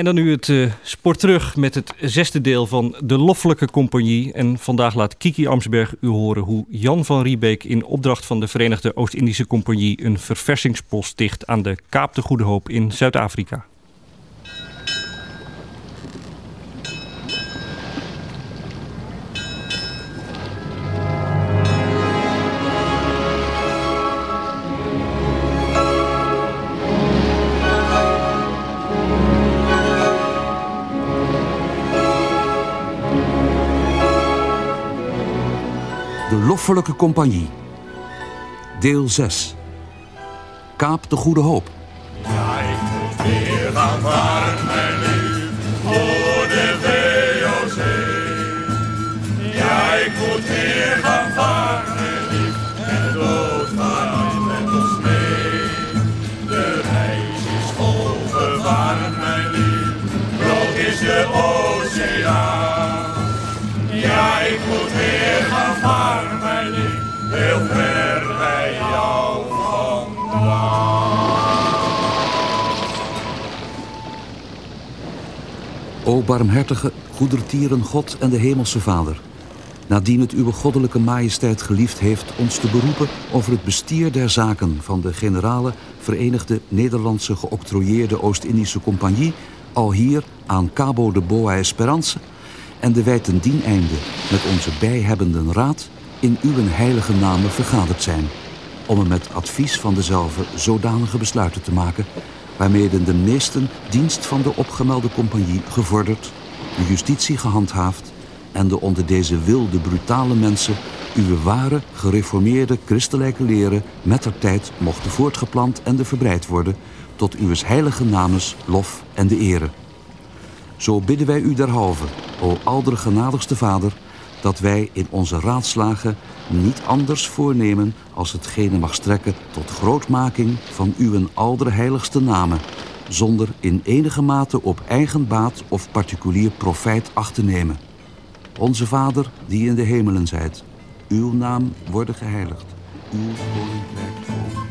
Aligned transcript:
En 0.00 0.06
dan 0.06 0.14
nu 0.14 0.30
het 0.30 0.48
uh, 0.48 0.72
sport 0.82 1.18
terug 1.18 1.56
met 1.56 1.74
het 1.74 1.94
zesde 2.00 2.40
deel 2.40 2.66
van 2.66 2.96
de 3.04 3.18
Loffelijke 3.18 3.70
Compagnie. 3.70 4.32
En 4.32 4.58
vandaag 4.58 4.94
laat 4.94 5.16
Kiki 5.16 5.46
Amsberg 5.46 5.94
u 6.00 6.08
horen 6.08 6.42
hoe 6.42 6.64
Jan 6.68 7.04
van 7.04 7.22
Riebeek 7.22 7.64
in 7.64 7.84
opdracht 7.84 8.26
van 8.26 8.40
de 8.40 8.48
Verenigde 8.48 8.96
Oost-Indische 8.96 9.46
Compagnie 9.46 10.04
een 10.04 10.18
verversingspost 10.18 11.10
sticht 11.10 11.46
aan 11.46 11.62
de 11.62 11.76
Kaap 11.88 12.14
de 12.14 12.22
Goede 12.22 12.44
Hoop 12.44 12.68
in 12.68 12.92
Zuid-Afrika. 12.92 13.64
Loffelijke 36.70 37.04
Compagnie. 37.04 37.48
Deel 38.80 39.08
6. 39.08 39.54
Kaap 40.76 41.10
de 41.10 41.16
Goede 41.16 41.40
Hoop. 41.40 41.70
Ja, 42.22 42.60
ik 42.60 42.80
moet 42.82 43.26
weer 43.26 43.70
gaan 43.74 44.00
ver 67.66 68.36
bij 68.38 68.72
jou. 68.90 69.10
O 76.04 76.22
barmhartige, 76.22 76.92
goedertieren 77.14 77.82
God 77.82 78.16
en 78.18 78.30
de 78.30 78.36
hemelse 78.36 78.80
Vader. 78.80 79.20
Nadien 79.86 80.20
het 80.20 80.32
uw 80.32 80.50
goddelijke 80.50 80.98
majesteit 80.98 81.62
geliefd 81.62 81.98
heeft 81.98 82.32
ons 82.36 82.58
te 82.58 82.66
beroepen 82.66 83.08
over 83.32 83.52
het 83.52 83.64
bestier 83.64 84.12
der 84.12 84.30
zaken 84.30 84.78
van 84.80 85.00
de 85.00 85.12
generale 85.12 85.72
Verenigde 85.98 86.60
Nederlandse 86.68 87.36
geoctrooieerde 87.36 88.22
Oost-Indische 88.22 88.80
Compagnie, 88.80 89.32
al 89.72 89.92
hier 89.92 90.22
aan 90.46 90.70
Cabo 90.72 91.12
de 91.12 91.20
Boa 91.20 91.56
Esperance, 91.56 92.18
en 92.80 92.92
de 92.92 93.02
wij 93.02 93.18
ten 93.18 93.38
dien 93.38 93.62
einde 93.64 93.96
met 94.30 94.40
onze 94.52 94.70
bijhebbenden 94.80 95.52
raad 95.52 95.88
in 96.20 96.38
uw 96.42 96.54
heilige 96.58 97.12
namen 97.12 97.50
vergaderd 97.50 98.02
zijn, 98.02 98.28
om 98.86 99.00
er 99.00 99.06
met 99.06 99.34
advies 99.34 99.80
van 99.80 99.94
dezelfde 99.94 100.42
zodanige 100.54 101.18
besluiten 101.18 101.62
te 101.62 101.72
maken, 101.72 102.04
waarmee 102.56 102.88
de 103.04 103.14
meesten 103.14 103.68
dienst 103.90 104.26
van 104.26 104.42
de 104.42 104.56
opgemelde 104.56 105.08
compagnie 105.14 105.60
gevorderd, 105.70 106.32
de 106.76 106.86
justitie 106.88 107.36
gehandhaafd 107.36 108.12
en 108.52 108.68
de 108.68 108.80
onder 108.80 109.06
deze 109.06 109.38
wilde, 109.38 109.78
brutale 109.78 110.34
mensen 110.34 110.74
uw 111.14 111.42
ware, 111.42 111.80
gereformeerde 111.94 112.78
christelijke 112.84 113.42
leren 113.42 113.82
met 114.02 114.22
der 114.22 114.38
tijd 114.38 114.72
mochten 114.78 115.10
voortgeplant 115.10 115.82
en 115.82 115.96
de 115.96 116.04
verbreid 116.04 116.46
worden 116.46 116.76
tot 117.16 117.36
uw 117.36 117.52
heilige 117.66 118.04
namens 118.04 118.56
lof 118.64 119.02
en 119.14 119.26
de 119.26 119.38
ere. 119.38 119.68
Zo 120.76 121.00
bidden 121.00 121.26
wij 121.26 121.40
u 121.40 121.54
derhalve, 121.54 122.04
o 122.40 122.82
genadigste 122.94 123.56
Vader, 123.56 123.92
dat 124.40 124.58
wij 124.58 124.90
in 124.92 125.06
onze 125.10 125.40
raadslagen 125.40 126.16
niet 126.48 126.80
anders 126.86 127.28
voornemen 127.28 127.94
als 128.14 128.32
hetgene 128.32 128.78
mag 128.78 128.94
strekken 128.94 129.34
tot 129.50 129.70
grootmaking 129.70 130.56
van 130.70 130.94
uw 130.98 131.28
heiligste 131.70 132.20
namen, 132.20 132.58
zonder 133.08 133.48
in 133.60 133.80
enige 133.84 134.22
mate 134.22 134.62
op 134.62 134.82
eigen 134.88 135.26
baat 135.26 135.62
of 135.68 135.90
particulier 135.90 136.50
profijt 136.50 137.10
acht 137.12 137.34
te 137.34 137.42
nemen. 137.42 137.78
Onze 138.58 138.86
Vader, 138.86 139.30
die 139.46 139.68
in 139.68 139.74
de 139.74 139.82
hemelen 139.82 140.26
zijt, 140.26 140.64
uw 141.08 141.32
naam 141.32 141.72
worden 141.90 142.14
geheiligd, 142.14 142.64
uw 143.12 143.18
koninkrijk 143.18 144.26
komen. 144.26 144.68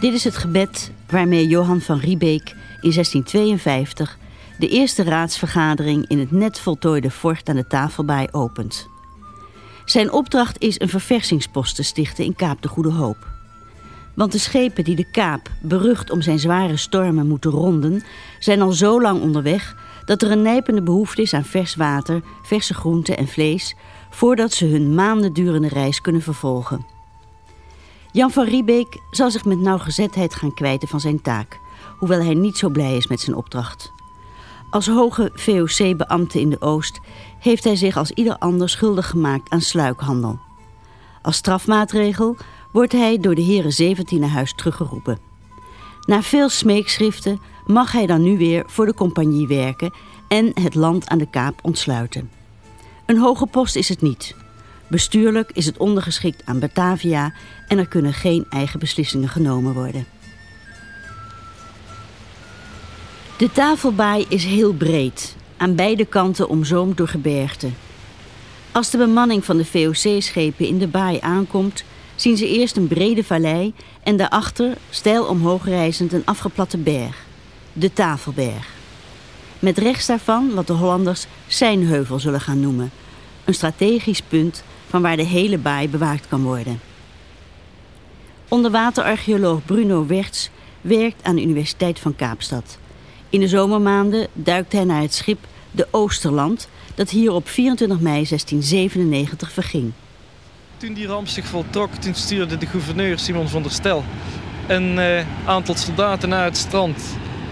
Dit 0.00 0.12
is 0.12 0.24
het 0.24 0.36
gebed 0.36 0.92
waarmee 1.10 1.46
Johan 1.46 1.80
van 1.80 1.98
Riebeek 1.98 2.54
in 2.80 2.92
1652 2.92 4.18
de 4.58 4.68
eerste 4.68 5.02
raadsvergadering 5.02 6.08
in 6.08 6.18
het 6.18 6.30
net 6.30 6.58
voltooide 6.58 7.10
fort 7.10 7.48
aan 7.48 7.56
de 7.56 7.66
Tafelbaai 7.66 8.28
opent. 8.30 8.88
Zijn 9.84 10.12
opdracht 10.12 10.60
is 10.60 10.80
een 10.80 10.88
verversingspost 10.88 11.76
te 11.76 11.82
stichten 11.82 12.24
in 12.24 12.34
Kaap 12.34 12.62
de 12.62 12.68
Goede 12.68 12.92
Hoop. 12.92 13.34
Want 14.14 14.32
de 14.32 14.38
schepen 14.38 14.84
die 14.84 14.96
de 14.96 15.10
Kaap, 15.10 15.50
berucht 15.62 16.10
om 16.10 16.22
zijn 16.22 16.38
zware 16.38 16.76
stormen, 16.76 17.26
moeten 17.26 17.50
ronden, 17.50 18.02
zijn 18.38 18.62
al 18.62 18.72
zo 18.72 19.00
lang 19.00 19.20
onderweg 19.20 19.76
dat 20.04 20.22
er 20.22 20.30
een 20.30 20.42
nijpende 20.42 20.82
behoefte 20.82 21.22
is 21.22 21.34
aan 21.34 21.44
vers 21.44 21.74
water, 21.74 22.22
verse 22.42 22.74
groenten 22.74 23.16
en 23.16 23.28
vlees, 23.28 23.74
voordat 24.10 24.52
ze 24.52 24.66
hun 24.66 24.94
maanden 24.94 25.32
durende 25.32 25.68
reis 25.68 26.00
kunnen 26.00 26.22
vervolgen. 26.22 26.86
Jan 28.12 28.30
van 28.30 28.44
Riebeek 28.44 29.00
zal 29.10 29.30
zich 29.30 29.44
met 29.44 29.58
nauwgezetheid 29.58 30.34
gaan 30.34 30.54
kwijten 30.54 30.88
van 30.88 31.00
zijn 31.00 31.22
taak, 31.22 31.58
hoewel 31.98 32.22
hij 32.22 32.34
niet 32.34 32.56
zo 32.56 32.68
blij 32.68 32.96
is 32.96 33.06
met 33.06 33.20
zijn 33.20 33.36
opdracht. 33.36 33.94
Als 34.70 34.86
hoge 34.86 35.30
VOC-beambte 35.34 36.40
in 36.40 36.50
de 36.50 36.60
Oost 36.60 37.00
heeft 37.38 37.64
hij 37.64 37.76
zich 37.76 37.96
als 37.96 38.10
ieder 38.10 38.38
ander 38.38 38.68
schuldig 38.68 39.08
gemaakt 39.08 39.50
aan 39.50 39.60
sluikhandel. 39.60 40.38
Als 41.22 41.36
strafmaatregel 41.36 42.36
wordt 42.72 42.92
hij 42.92 43.18
door 43.18 43.34
de 43.34 43.42
heren 43.42 43.72
17 43.72 44.20
naar 44.20 44.28
huis 44.28 44.54
teruggeroepen. 44.54 45.18
Na 46.06 46.22
veel 46.22 46.48
smeekschriften 46.48 47.40
mag 47.66 47.92
hij 47.92 48.06
dan 48.06 48.22
nu 48.22 48.38
weer 48.38 48.64
voor 48.66 48.86
de 48.86 48.94
compagnie 48.94 49.46
werken 49.46 49.92
en 50.28 50.50
het 50.54 50.74
land 50.74 51.08
aan 51.08 51.18
de 51.18 51.30
Kaap 51.30 51.58
ontsluiten. 51.62 52.30
Een 53.06 53.18
hoge 53.18 53.46
post 53.46 53.76
is 53.76 53.88
het 53.88 54.00
niet. 54.00 54.34
Bestuurlijk 54.88 55.50
is 55.52 55.66
het 55.66 55.78
ondergeschikt 55.78 56.42
aan 56.44 56.58
Batavia 56.58 57.32
en 57.68 57.78
er 57.78 57.88
kunnen 57.88 58.12
geen 58.12 58.46
eigen 58.50 58.78
beslissingen 58.78 59.28
genomen 59.28 59.74
worden. 59.74 60.06
De 63.36 63.52
tafelbaai 63.52 64.26
is 64.28 64.44
heel 64.44 64.72
breed, 64.72 65.36
aan 65.56 65.74
beide 65.74 66.04
kanten 66.04 66.48
omzoomd 66.48 66.96
door 66.96 67.08
gebergten. 67.08 67.76
Als 68.72 68.90
de 68.90 68.98
bemanning 68.98 69.44
van 69.44 69.56
de 69.56 69.64
VOC-schepen 69.64 70.66
in 70.66 70.78
de 70.78 70.86
baai 70.86 71.18
aankomt, 71.20 71.84
zien 72.14 72.36
ze 72.36 72.48
eerst 72.48 72.76
een 72.76 72.88
brede 72.88 73.24
vallei 73.24 73.74
en 74.02 74.16
daarachter, 74.16 74.76
steil 74.90 75.24
omhoog 75.24 75.64
reizend, 75.64 76.12
een 76.12 76.24
afgeplatte 76.24 76.78
berg. 76.78 77.24
De 77.72 77.92
Tafelberg. 77.92 78.68
Met 79.58 79.78
rechts 79.78 80.06
daarvan 80.06 80.54
wat 80.54 80.66
de 80.66 80.72
Hollanders 80.72 81.26
Seinheuvel 81.46 82.18
zullen 82.18 82.40
gaan 82.40 82.60
noemen. 82.60 82.90
Een 83.44 83.54
strategisch 83.54 84.22
punt 84.22 84.62
van 84.88 85.02
waar 85.02 85.16
de 85.16 85.26
hele 85.26 85.58
baai 85.58 85.88
bewaakt 85.88 86.28
kan 86.28 86.42
worden. 86.42 86.80
Onderwaterarcheoloog 88.48 89.64
Bruno 89.64 90.06
Werts 90.06 90.50
werkt 90.80 91.24
aan 91.24 91.34
de 91.34 91.42
Universiteit 91.42 91.98
van 91.98 92.16
Kaapstad. 92.16 92.78
In 93.30 93.40
de 93.40 93.48
zomermaanden 93.48 94.26
duikt 94.32 94.72
hij 94.72 94.84
naar 94.84 95.00
het 95.00 95.14
schip 95.14 95.38
de 95.70 95.88
Oosterland... 95.90 96.68
dat 96.94 97.10
hier 97.10 97.32
op 97.32 97.48
24 97.48 98.00
mei 98.00 98.14
1697 98.14 99.52
verging. 99.52 99.92
Toen 100.76 100.92
die 100.92 101.06
ramp 101.06 101.28
zich 101.28 101.46
voltrok, 101.46 101.94
toen 101.94 102.14
stuurde 102.14 102.58
de 102.58 102.66
gouverneur 102.66 103.18
Simon 103.18 103.48
van 103.48 103.62
der 103.62 103.70
Stel... 103.70 104.04
een 104.66 104.96
uh, 104.96 105.20
aantal 105.46 105.74
soldaten 105.74 106.28
naar 106.28 106.44
het 106.44 106.56
strand 106.56 107.02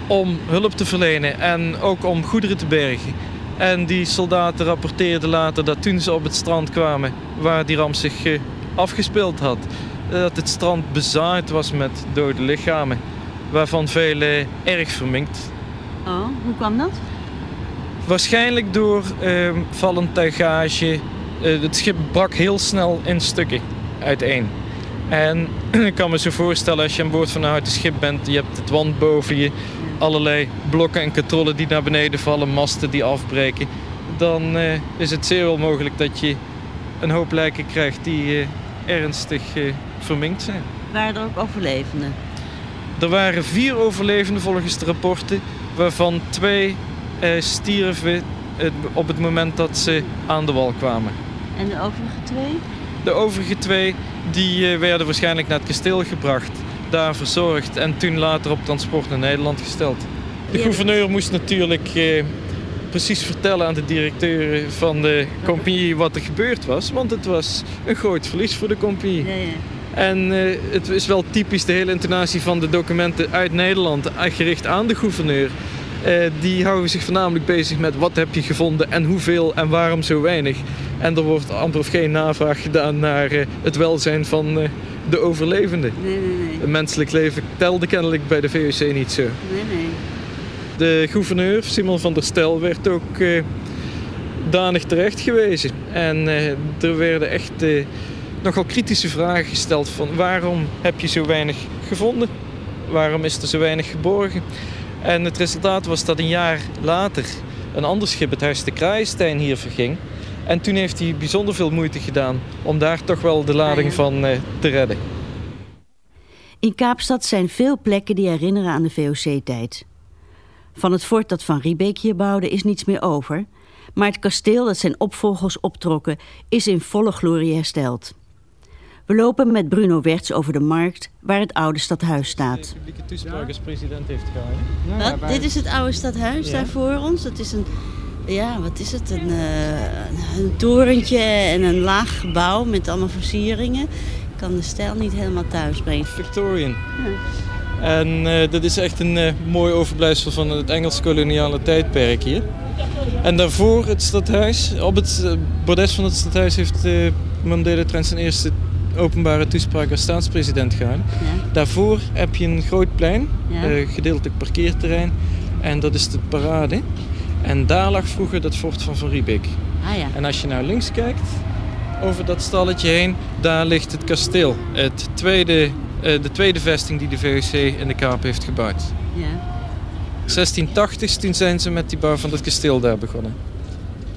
om 0.06 0.38
hulp 0.46 0.72
te 0.72 0.84
verlenen 0.84 1.40
en 1.40 1.80
ook 1.80 2.04
om 2.04 2.24
goederen 2.24 2.56
te 2.56 2.66
bergen. 2.66 3.14
En 3.56 3.87
die 3.87 4.04
soldaten 4.04 4.66
rapporteerden 4.66 5.28
later 5.28 5.64
dat 5.64 5.82
toen 5.82 6.00
ze 6.00 6.12
op 6.12 6.25
het 6.25 6.34
strand 6.34 6.70
kwamen... 6.70 7.12
waar 7.38 7.66
die 7.66 7.76
ramp 7.76 7.94
zich 7.94 8.25
uh, 8.25 8.40
afgespeeld 8.75 9.40
had... 9.40 9.58
dat 10.10 10.37
het 10.37 10.49
strand 10.49 10.93
bezaaid 10.93 11.50
was 11.50 11.72
met 11.72 12.04
dode 12.12 12.43
lichamen... 12.43 13.00
waarvan 13.50 13.88
vele 13.88 14.46
erg 14.64 14.90
verminkt 14.90 15.52
Oh, 16.06 16.26
hoe 16.44 16.54
kwam 16.56 16.78
dat? 16.78 16.90
Waarschijnlijk 18.06 18.72
door 18.72 19.02
uh, 19.22 19.50
vallend 19.70 20.14
tuigage. 20.14 20.98
Uh, 21.42 21.62
het 21.62 21.76
schip 21.76 21.96
brak 22.12 22.34
heel 22.34 22.58
snel 22.58 23.00
in 23.04 23.20
stukken 23.20 23.60
uiteen. 24.02 24.48
En 25.08 25.48
ik 25.86 25.94
kan 25.94 26.10
me 26.10 26.18
zo 26.18 26.30
voorstellen 26.30 26.82
als 26.82 26.96
je 26.96 27.02
aan 27.02 27.10
boord 27.10 27.30
van 27.30 27.42
een 27.42 27.48
houten 27.48 27.72
schip 27.72 27.94
bent, 28.00 28.26
je 28.26 28.34
hebt 28.34 28.56
het 28.56 28.70
wand 28.70 28.98
boven 28.98 29.36
je, 29.36 29.50
allerlei 29.98 30.48
blokken 30.70 31.02
en 31.02 31.12
katrollen 31.12 31.56
die 31.56 31.66
naar 31.66 31.82
beneden 31.82 32.18
vallen, 32.18 32.48
masten 32.48 32.90
die 32.90 33.04
afbreken, 33.04 33.66
dan 34.16 34.56
uh, 34.56 34.72
is 34.96 35.10
het 35.10 35.26
zeer 35.26 35.44
wel 35.44 35.58
mogelijk 35.58 35.98
dat 35.98 36.20
je 36.20 36.36
een 37.00 37.10
hoop 37.10 37.32
lijken 37.32 37.66
krijgt 37.66 37.98
die 38.02 38.24
uh, 38.24 38.46
ernstig 38.86 39.42
verminkt 39.98 40.42
zijn. 40.42 40.62
Waren 40.92 41.16
er 41.16 41.22
ook 41.22 41.38
overlevenden? 41.38 42.14
Er 43.00 43.08
waren 43.08 43.44
vier 43.44 43.76
overlevenden 43.76 44.42
volgens 44.42 44.78
de 44.78 44.84
rapporten 44.84 45.40
waarvan 45.75 46.21
twee 46.31 46.76
eh, 47.21 47.31
stierven 47.38 48.23
op 48.93 49.09
het 49.09 49.19
moment 49.19 49.56
dat 49.56 49.76
ze 49.76 50.03
aan 50.26 50.47
de 50.47 50.53
wal 50.53 50.73
kwamen. 50.79 51.12
En 51.59 51.69
de 51.69 51.81
overige 51.81 52.23
twee? 52.25 52.59
De 53.05 53.11
overige 53.11 53.59
twee 53.59 53.94
die, 54.31 54.73
eh, 54.73 54.79
werden 54.79 55.06
waarschijnlijk 55.06 55.49
naar 55.49 55.59
het 55.59 55.67
kasteel 55.67 56.05
gebracht, 56.05 56.50
daar 56.91 57.15
verzorgd 57.15 57.76
en 57.76 57.97
toen 57.97 58.19
later 58.19 58.50
op 58.50 58.65
transport 58.65 59.11
naar 59.11 59.19
Nederland 59.19 59.61
gesteld. 59.61 60.06
De 60.50 60.59
gouverneur 60.59 61.11
moest 61.11 61.32
natuurlijk 61.32 61.88
eh, 61.94 62.25
precies 62.91 63.23
vertellen 63.23 63.67
aan 63.67 63.75
de 63.75 63.85
directeur 63.85 64.71
van 64.71 65.03
de 65.03 65.26
compagnie 65.44 65.97
wat 65.97 66.15
er 66.17 66.23
gebeurd 66.23 66.67
was, 66.67 66.91
want 66.91 67.11
het 67.11 67.26
was 67.26 67.62
een 67.85 67.97
groot 67.97 68.26
verlies 68.26 68.55
voor 68.55 68.69
de 68.69 68.76
compagnie. 68.76 69.25
Ja, 69.25 69.35
ja. 69.35 69.74
En 69.94 70.32
eh, 70.32 70.58
het 70.70 70.88
is 70.88 71.06
wel 71.06 71.25
typisch 71.31 71.64
de 71.64 71.73
hele 71.73 71.93
intonatie 71.93 72.41
van 72.41 72.61
de 72.61 72.69
documenten 72.70 73.26
uit 73.31 73.52
Nederland, 73.52 74.06
eh, 74.06 74.35
gericht 74.35 74.67
aan 74.67 74.87
de 74.87 74.94
gouverneur. 74.94 75.50
Eh, 76.02 76.14
die 76.41 76.64
houden 76.64 76.91
zich 76.91 77.02
voornamelijk 77.02 77.46
bezig 77.46 77.79
met 77.79 77.96
wat 77.96 78.17
heb 78.17 78.35
je 78.35 78.43
gevonden 78.43 78.93
en 78.93 79.05
hoeveel 79.05 79.55
en 79.55 79.69
waarom 79.69 80.02
zo 80.02 80.20
weinig. 80.20 80.56
En 80.99 81.17
er 81.17 81.23
wordt 81.23 81.50
amper 81.50 81.81
of 81.81 81.88
geen 81.88 82.11
navraag 82.11 82.62
gedaan 82.62 82.99
naar 82.99 83.31
het 83.62 83.76
welzijn 83.76 84.25
van 84.25 84.58
de 85.08 85.19
overlevenden. 85.19 85.93
Nee, 86.02 86.19
nee, 86.19 86.47
nee. 86.47 86.58
Het 86.61 86.69
menselijk 86.69 87.12
leven 87.12 87.43
telde 87.56 87.87
kennelijk 87.87 88.29
bij 88.29 88.40
de 88.40 88.49
VOC 88.49 88.94
niet 88.94 89.12
zo. 89.12 89.23
nee, 89.23 89.76
nee. 89.76 89.88
De 90.76 91.06
gouverneur, 91.11 91.62
Simon 91.62 91.99
van 91.99 92.12
der 92.12 92.23
Stel, 92.23 92.61
werd 92.61 92.88
ook 92.88 93.19
danig 94.50 94.85
terecht 94.85 95.20
gewezen. 95.20 95.70
En 95.93 96.29
er 96.81 96.97
werden 96.97 97.31
echt 97.31 97.52
nogal 98.44 98.64
kritische 98.64 99.08
vragen 99.08 99.44
gesteld 99.44 99.88
van 99.88 100.17
waarom 100.17 100.67
heb 100.81 101.00
je 101.00 101.06
zo 101.06 101.26
weinig 101.26 101.56
gevonden? 101.88 102.29
Waarom 102.91 103.25
is 103.25 103.43
er 103.43 103.49
zo 103.49 103.58
weinig 103.58 103.91
geborgen? 103.91 104.43
En 105.02 105.25
het 105.25 105.37
resultaat 105.37 105.87
was 105.87 106.05
dat 106.05 106.19
een 106.19 106.29
jaar 106.29 106.61
later 106.81 107.25
een 107.75 107.85
ander 107.85 108.08
schip, 108.08 108.31
het 108.31 108.41
Huis 108.41 108.64
de 108.64 108.70
Kraaienstein, 108.70 109.38
hier 109.38 109.56
verging. 109.56 109.96
En 110.46 110.61
toen 110.61 110.75
heeft 110.75 110.99
hij 110.99 111.14
bijzonder 111.19 111.55
veel 111.55 111.70
moeite 111.70 111.99
gedaan 111.99 112.41
om 112.62 112.79
daar 112.79 113.05
toch 113.05 113.20
wel 113.20 113.44
de 113.44 113.55
lading 113.55 113.93
van 113.93 114.25
eh, 114.25 114.38
te 114.58 114.69
redden. 114.69 114.99
In 116.58 116.75
Kaapstad 116.75 117.25
zijn 117.25 117.49
veel 117.49 117.79
plekken 117.82 118.14
die 118.14 118.29
herinneren 118.29 118.70
aan 118.70 118.82
de 118.82 118.90
VOC-tijd. 118.90 119.87
Van 120.75 120.93
het 120.93 121.05
fort 121.05 121.29
dat 121.29 121.43
Van 121.43 121.61
Riebeek 121.61 121.99
hier 121.99 122.17
bouwde 122.17 122.49
is 122.49 122.62
niets 122.62 122.85
meer 122.85 123.02
over... 123.02 123.44
maar 123.94 124.08
het 124.08 124.19
kasteel 124.19 124.64
dat 124.64 124.76
zijn 124.76 125.00
opvolgers 125.00 125.61
optrokken 125.61 126.17
is 126.49 126.67
in 126.67 126.81
volle 126.81 127.12
glorie 127.12 127.55
hersteld. 127.55 128.14
We 129.06 129.14
lopen 129.14 129.52
met 129.52 129.68
Bruno 129.68 130.00
Werts 130.00 130.32
over 130.32 130.52
de 130.52 130.60
markt 130.60 131.10
waar 131.20 131.40
het 131.40 131.52
oude 131.52 131.78
stadhuis 131.78 132.28
staat. 132.28 132.72
publieke 132.76 133.04
toespraak 133.04 133.48
als 133.48 133.58
president 133.58 134.08
heeft 134.08 134.24
gehouden. 134.32 135.18
Wat? 135.20 135.28
Dit 135.28 135.42
is 135.44 135.54
het 135.54 135.66
oude 135.66 135.92
stadhuis 135.92 136.46
Ja. 136.46 136.52
daar 136.52 136.66
voor 136.66 136.96
ons. 136.96 137.22
Dat 137.22 137.38
is 137.38 137.52
een, 137.52 137.64
ja, 138.26 138.60
wat 138.60 138.78
is 138.78 138.92
het? 138.92 139.10
Een, 139.10 139.30
eh, 139.30 140.38
een 140.38 140.56
torentje 140.56 141.18
en 141.18 141.62
een 141.62 141.80
laag 141.80 142.20
gebouw 142.20 142.64
met 142.64 142.88
allemaal 142.88 143.08
versieringen. 143.08 143.82
Ik 143.82 144.36
kan 144.36 144.54
de 144.56 144.62
stijl 144.62 144.94
niet 144.94 145.12
helemaal 145.12 145.46
thuis 145.48 145.82
brengen. 145.82 146.06
Victorian. 146.06 146.74
En 147.80 148.26
eh, 148.26 148.50
dat 148.50 148.64
is 148.64 148.76
echt 148.76 149.00
een 149.00 149.16
eh, 149.16 149.32
mooi 149.46 149.72
overblijfsel 149.72 150.30
van 150.30 150.50
het 150.50 150.70
Engels 150.70 151.00
koloniale 151.00 151.62
tijdperk 151.62 152.22
hier. 152.22 152.42
En 153.22 153.36
daarvoor 153.36 153.86
het 153.86 154.02
stadhuis, 154.02 154.72
op 154.80 154.96
het 154.96 155.36
bordes 155.64 155.92
van 155.94 156.04
het 156.04 156.14
stadhuis 156.14 156.56
heeft 156.56 156.84
uh, 156.84 157.10
Mandela 157.42 157.84
Trent 157.84 158.06
zijn 158.06 158.20
eerste 158.20 158.50
openbare 158.96 159.46
toespraak 159.49 159.91
als 159.91 160.00
staatspresident 160.00 160.75
gehouden. 160.75 161.05
Ja. 161.11 161.52
Daarvoor 161.52 162.00
heb 162.12 162.35
je 162.37 162.46
een 162.46 162.62
groot 162.62 162.96
plein, 162.96 163.29
Ja. 163.49 163.62
eh, 163.69 163.88
gedeeltelijk 163.88 164.38
parkeerterrein. 164.38 165.12
En 165.61 165.81
dat 165.81 165.94
is 165.94 166.08
de 166.08 166.19
parade. 166.29 166.81
En 167.43 167.67
daar 167.67 167.91
lag 167.91 168.06
vroeger 168.08 168.41
dat 168.41 168.56
fort 168.56 168.82
van 168.82 168.96
Van 168.96 169.08
Riebeek. 169.08 169.46
Ah 169.91 169.99
ja. 169.99 170.06
En 170.14 170.25
als 170.25 170.41
je 170.41 170.46
naar 170.46 170.62
links 170.62 170.91
kijkt, 170.93 171.20
over 172.02 172.25
dat 172.25 172.43
stalletje 172.43 172.88
heen, 172.88 173.17
daar 173.41 173.67
ligt 173.67 173.93
het 173.93 174.05
kasteel. 174.05 174.56
Het 174.73 175.08
tweede, 175.14 175.70
eh, 176.00 176.23
de 176.23 176.31
tweede 176.32 176.61
vesting 176.61 176.99
die 176.99 177.08
de 177.08 177.19
VOC 177.19 177.52
in 177.81 177.88
de 177.88 177.94
Kaap 177.94 178.23
heeft 178.23 178.44
gebouwd. 178.44 178.82
ja. 179.14 179.52
1680, 180.26 181.17
toen 181.17 181.35
zijn 181.35 181.61
ze 181.61 181.70
met 181.70 181.88
die 181.90 181.99
bouw 181.99 182.17
van 182.17 182.31
het 182.31 182.40
kasteel 182.40 182.81
daar 182.81 182.99
begonnen. 182.99 183.35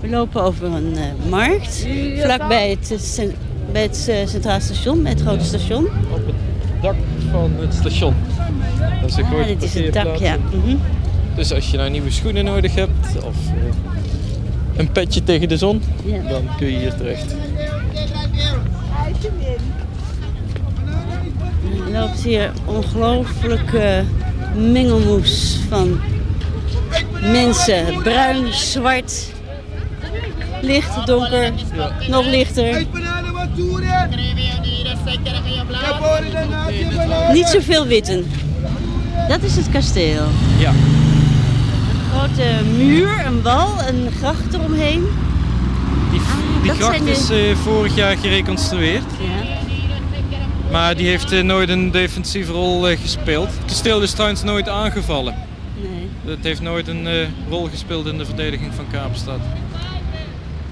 We 0.02 0.10
lopen 0.10 0.42
over 0.44 0.66
een 0.66 0.96
eh, 0.98 1.30
markt, 1.30 1.88
vlakbij 2.20 2.70
het, 2.70 3.22
bij 3.72 3.82
het 3.82 4.08
eh, 4.10 4.28
Centraal 4.28 4.60
Station, 4.60 5.04
bij 5.04 5.12
het 5.12 5.22
grote 5.22 5.44
station. 5.44 5.86
Op 5.86 6.26
het 6.26 6.36
dak 6.82 6.96
van 7.32 7.52
het 7.60 7.74
station. 7.74 8.16
Dat 9.02 9.10
is 9.10 9.16
een 9.16 9.24
Ah, 9.24 9.30
grote 9.30 9.48
dit 9.48 9.64
is 9.64 9.74
het 9.74 9.94
dak, 9.94 10.16
ja. 10.16 10.38
Mhm. 10.52 10.76
Dus 11.36 11.54
als 11.54 11.72
je 11.72 11.78
nou 11.78 11.90
nieuwe 11.90 12.12
schoenen 12.12 12.46
nodig 12.46 12.76
hebt 12.76 13.26
of 13.26 13.36
eh, 13.48 14.78
een 14.78 14.92
petje 14.92 15.24
tegen 15.24 15.50
de 15.50 15.58
zon, 15.58 15.82
ja. 16.06 16.30
dan 16.30 16.44
kun 16.58 16.72
je 16.72 16.78
hier 16.78 16.96
terecht. 16.96 17.36
Er 21.86 21.92
loopt 21.92 22.20
hier 22.24 22.52
ongelooflijke 22.66 24.04
mengelmoes 24.56 25.58
van 25.70 26.00
mensen. 27.22 28.02
Bruin, 28.04 28.54
zwart, 28.54 29.32
licht, 30.62 31.06
donker, 31.06 31.52
nog 32.10 32.26
lichter. 32.26 32.86
Niet 37.34 37.48
zoveel 37.48 37.88
witten. 37.88 38.26
Dat 39.28 39.42
is 39.44 39.56
het 39.56 39.70
kasteel. 39.70 40.24
Ja. 40.60 40.72
Grote 42.12 42.64
muur, 42.78 43.26
een 43.26 43.42
wal, 43.42 43.74
een 43.88 44.12
gracht 44.20 44.54
eromheen. 44.54 45.04
Die, 46.12 46.20
die 46.62 46.68
dat 46.72 46.78
gracht 46.78 47.04
de- 47.06 47.12
is 47.12 47.30
eh, 47.30 47.56
vorig 47.56 47.96
jaar 47.96 48.18
gereconstrueerd. 48.18 49.04
Ja. 49.20 49.46
Maar 50.72 50.96
die 50.96 51.08
heeft 51.08 51.32
eh, 51.32 51.44
nooit 51.44 51.70
een 51.70 51.92
defensieve 51.92 52.52
rol 52.52 52.90
eh, 52.90 52.98
gespeeld. 53.02 53.48
Het 53.48 53.66
kasteel 53.66 54.02
is 54.02 54.12
trouwens 54.12 54.44
nooit 54.44 54.70
aangevallen. 54.70 55.36
Nee. 55.82 56.36
Het 56.36 56.44
heeft 56.44 56.62
nooit 56.62 56.88
een 56.88 57.08
eh, 57.08 57.28
rol 57.50 57.68
gespeeld 57.72 58.06
in 58.06 58.18
de 58.18 58.26
verdediging 58.26 58.74
van 58.76 58.86
Kaapstad. 58.92 59.40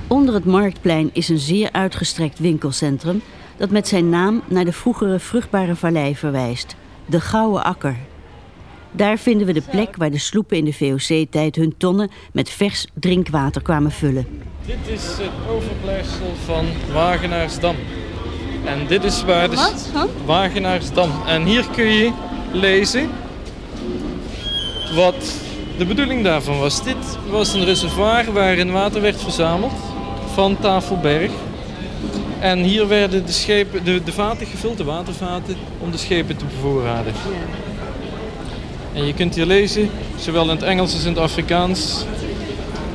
Onder 0.07 0.33
het 0.33 0.45
marktplein 0.45 1.09
is 1.13 1.29
een 1.29 1.39
zeer 1.39 1.69
uitgestrekt 1.71 2.39
winkelcentrum 2.39 3.21
dat 3.57 3.69
met 3.69 3.87
zijn 3.87 4.09
naam 4.09 4.41
naar 4.47 4.65
de 4.65 4.71
vroegere 4.71 5.19
vruchtbare 5.19 5.75
vallei 5.75 6.15
verwijst, 6.15 6.75
de 7.05 7.21
Gouden 7.21 7.63
Akker. 7.63 7.97
Daar 8.91 9.17
vinden 9.17 9.47
we 9.47 9.53
de 9.53 9.61
plek 9.61 9.95
waar 9.95 10.11
de 10.11 10.17
sloepen 10.17 10.57
in 10.57 10.65
de 10.65 10.73
VOC-tijd 10.73 11.55
hun 11.55 11.77
tonnen 11.77 12.09
met 12.33 12.49
vers 12.49 12.87
drinkwater 12.93 13.61
kwamen 13.61 13.91
vullen. 13.91 14.27
Dit 14.65 14.77
is 14.85 15.03
het 15.03 15.49
overblijfsel 15.49 16.33
van 16.45 16.65
Wagenaarsdam. 16.93 17.75
En 18.65 18.87
dit 18.87 19.03
is 19.03 19.23
waar 19.23 19.49
de 19.49 19.55
Wat? 19.55 20.09
Wagenaarsdam. 20.25 21.11
En 21.25 21.43
hier 21.43 21.65
kun 21.75 21.85
je 21.85 22.11
lezen 22.51 23.09
wat 24.95 25.35
de 25.77 25.85
bedoeling 25.85 26.23
daarvan 26.23 26.59
was. 26.59 26.83
Dit 26.83 27.17
was 27.29 27.53
een 27.53 27.65
reservoir 27.65 28.33
waarin 28.33 28.71
water 28.71 29.01
werd 29.01 29.21
verzameld 29.21 29.93
van 30.35 30.57
Tafelberg. 30.59 31.31
En 32.39 32.59
hier 32.59 32.87
werden 32.87 33.25
de, 33.25 33.31
schepen, 33.31 33.83
de, 33.83 34.03
de 34.03 34.11
vaten 34.11 34.47
gevuld, 34.47 34.77
de 34.77 34.83
watervaten, 34.83 35.55
om 35.79 35.91
de 35.91 35.97
schepen 35.97 36.37
te 36.37 36.45
bevoorraden. 36.45 37.13
En 38.93 39.05
je 39.05 39.13
kunt 39.13 39.35
hier 39.35 39.45
lezen, 39.45 39.89
zowel 40.15 40.43
in 40.43 40.49
het 40.49 40.63
Engels 40.63 40.93
als 40.93 41.03
in 41.03 41.09
het 41.09 41.17
Afrikaans, 41.17 42.05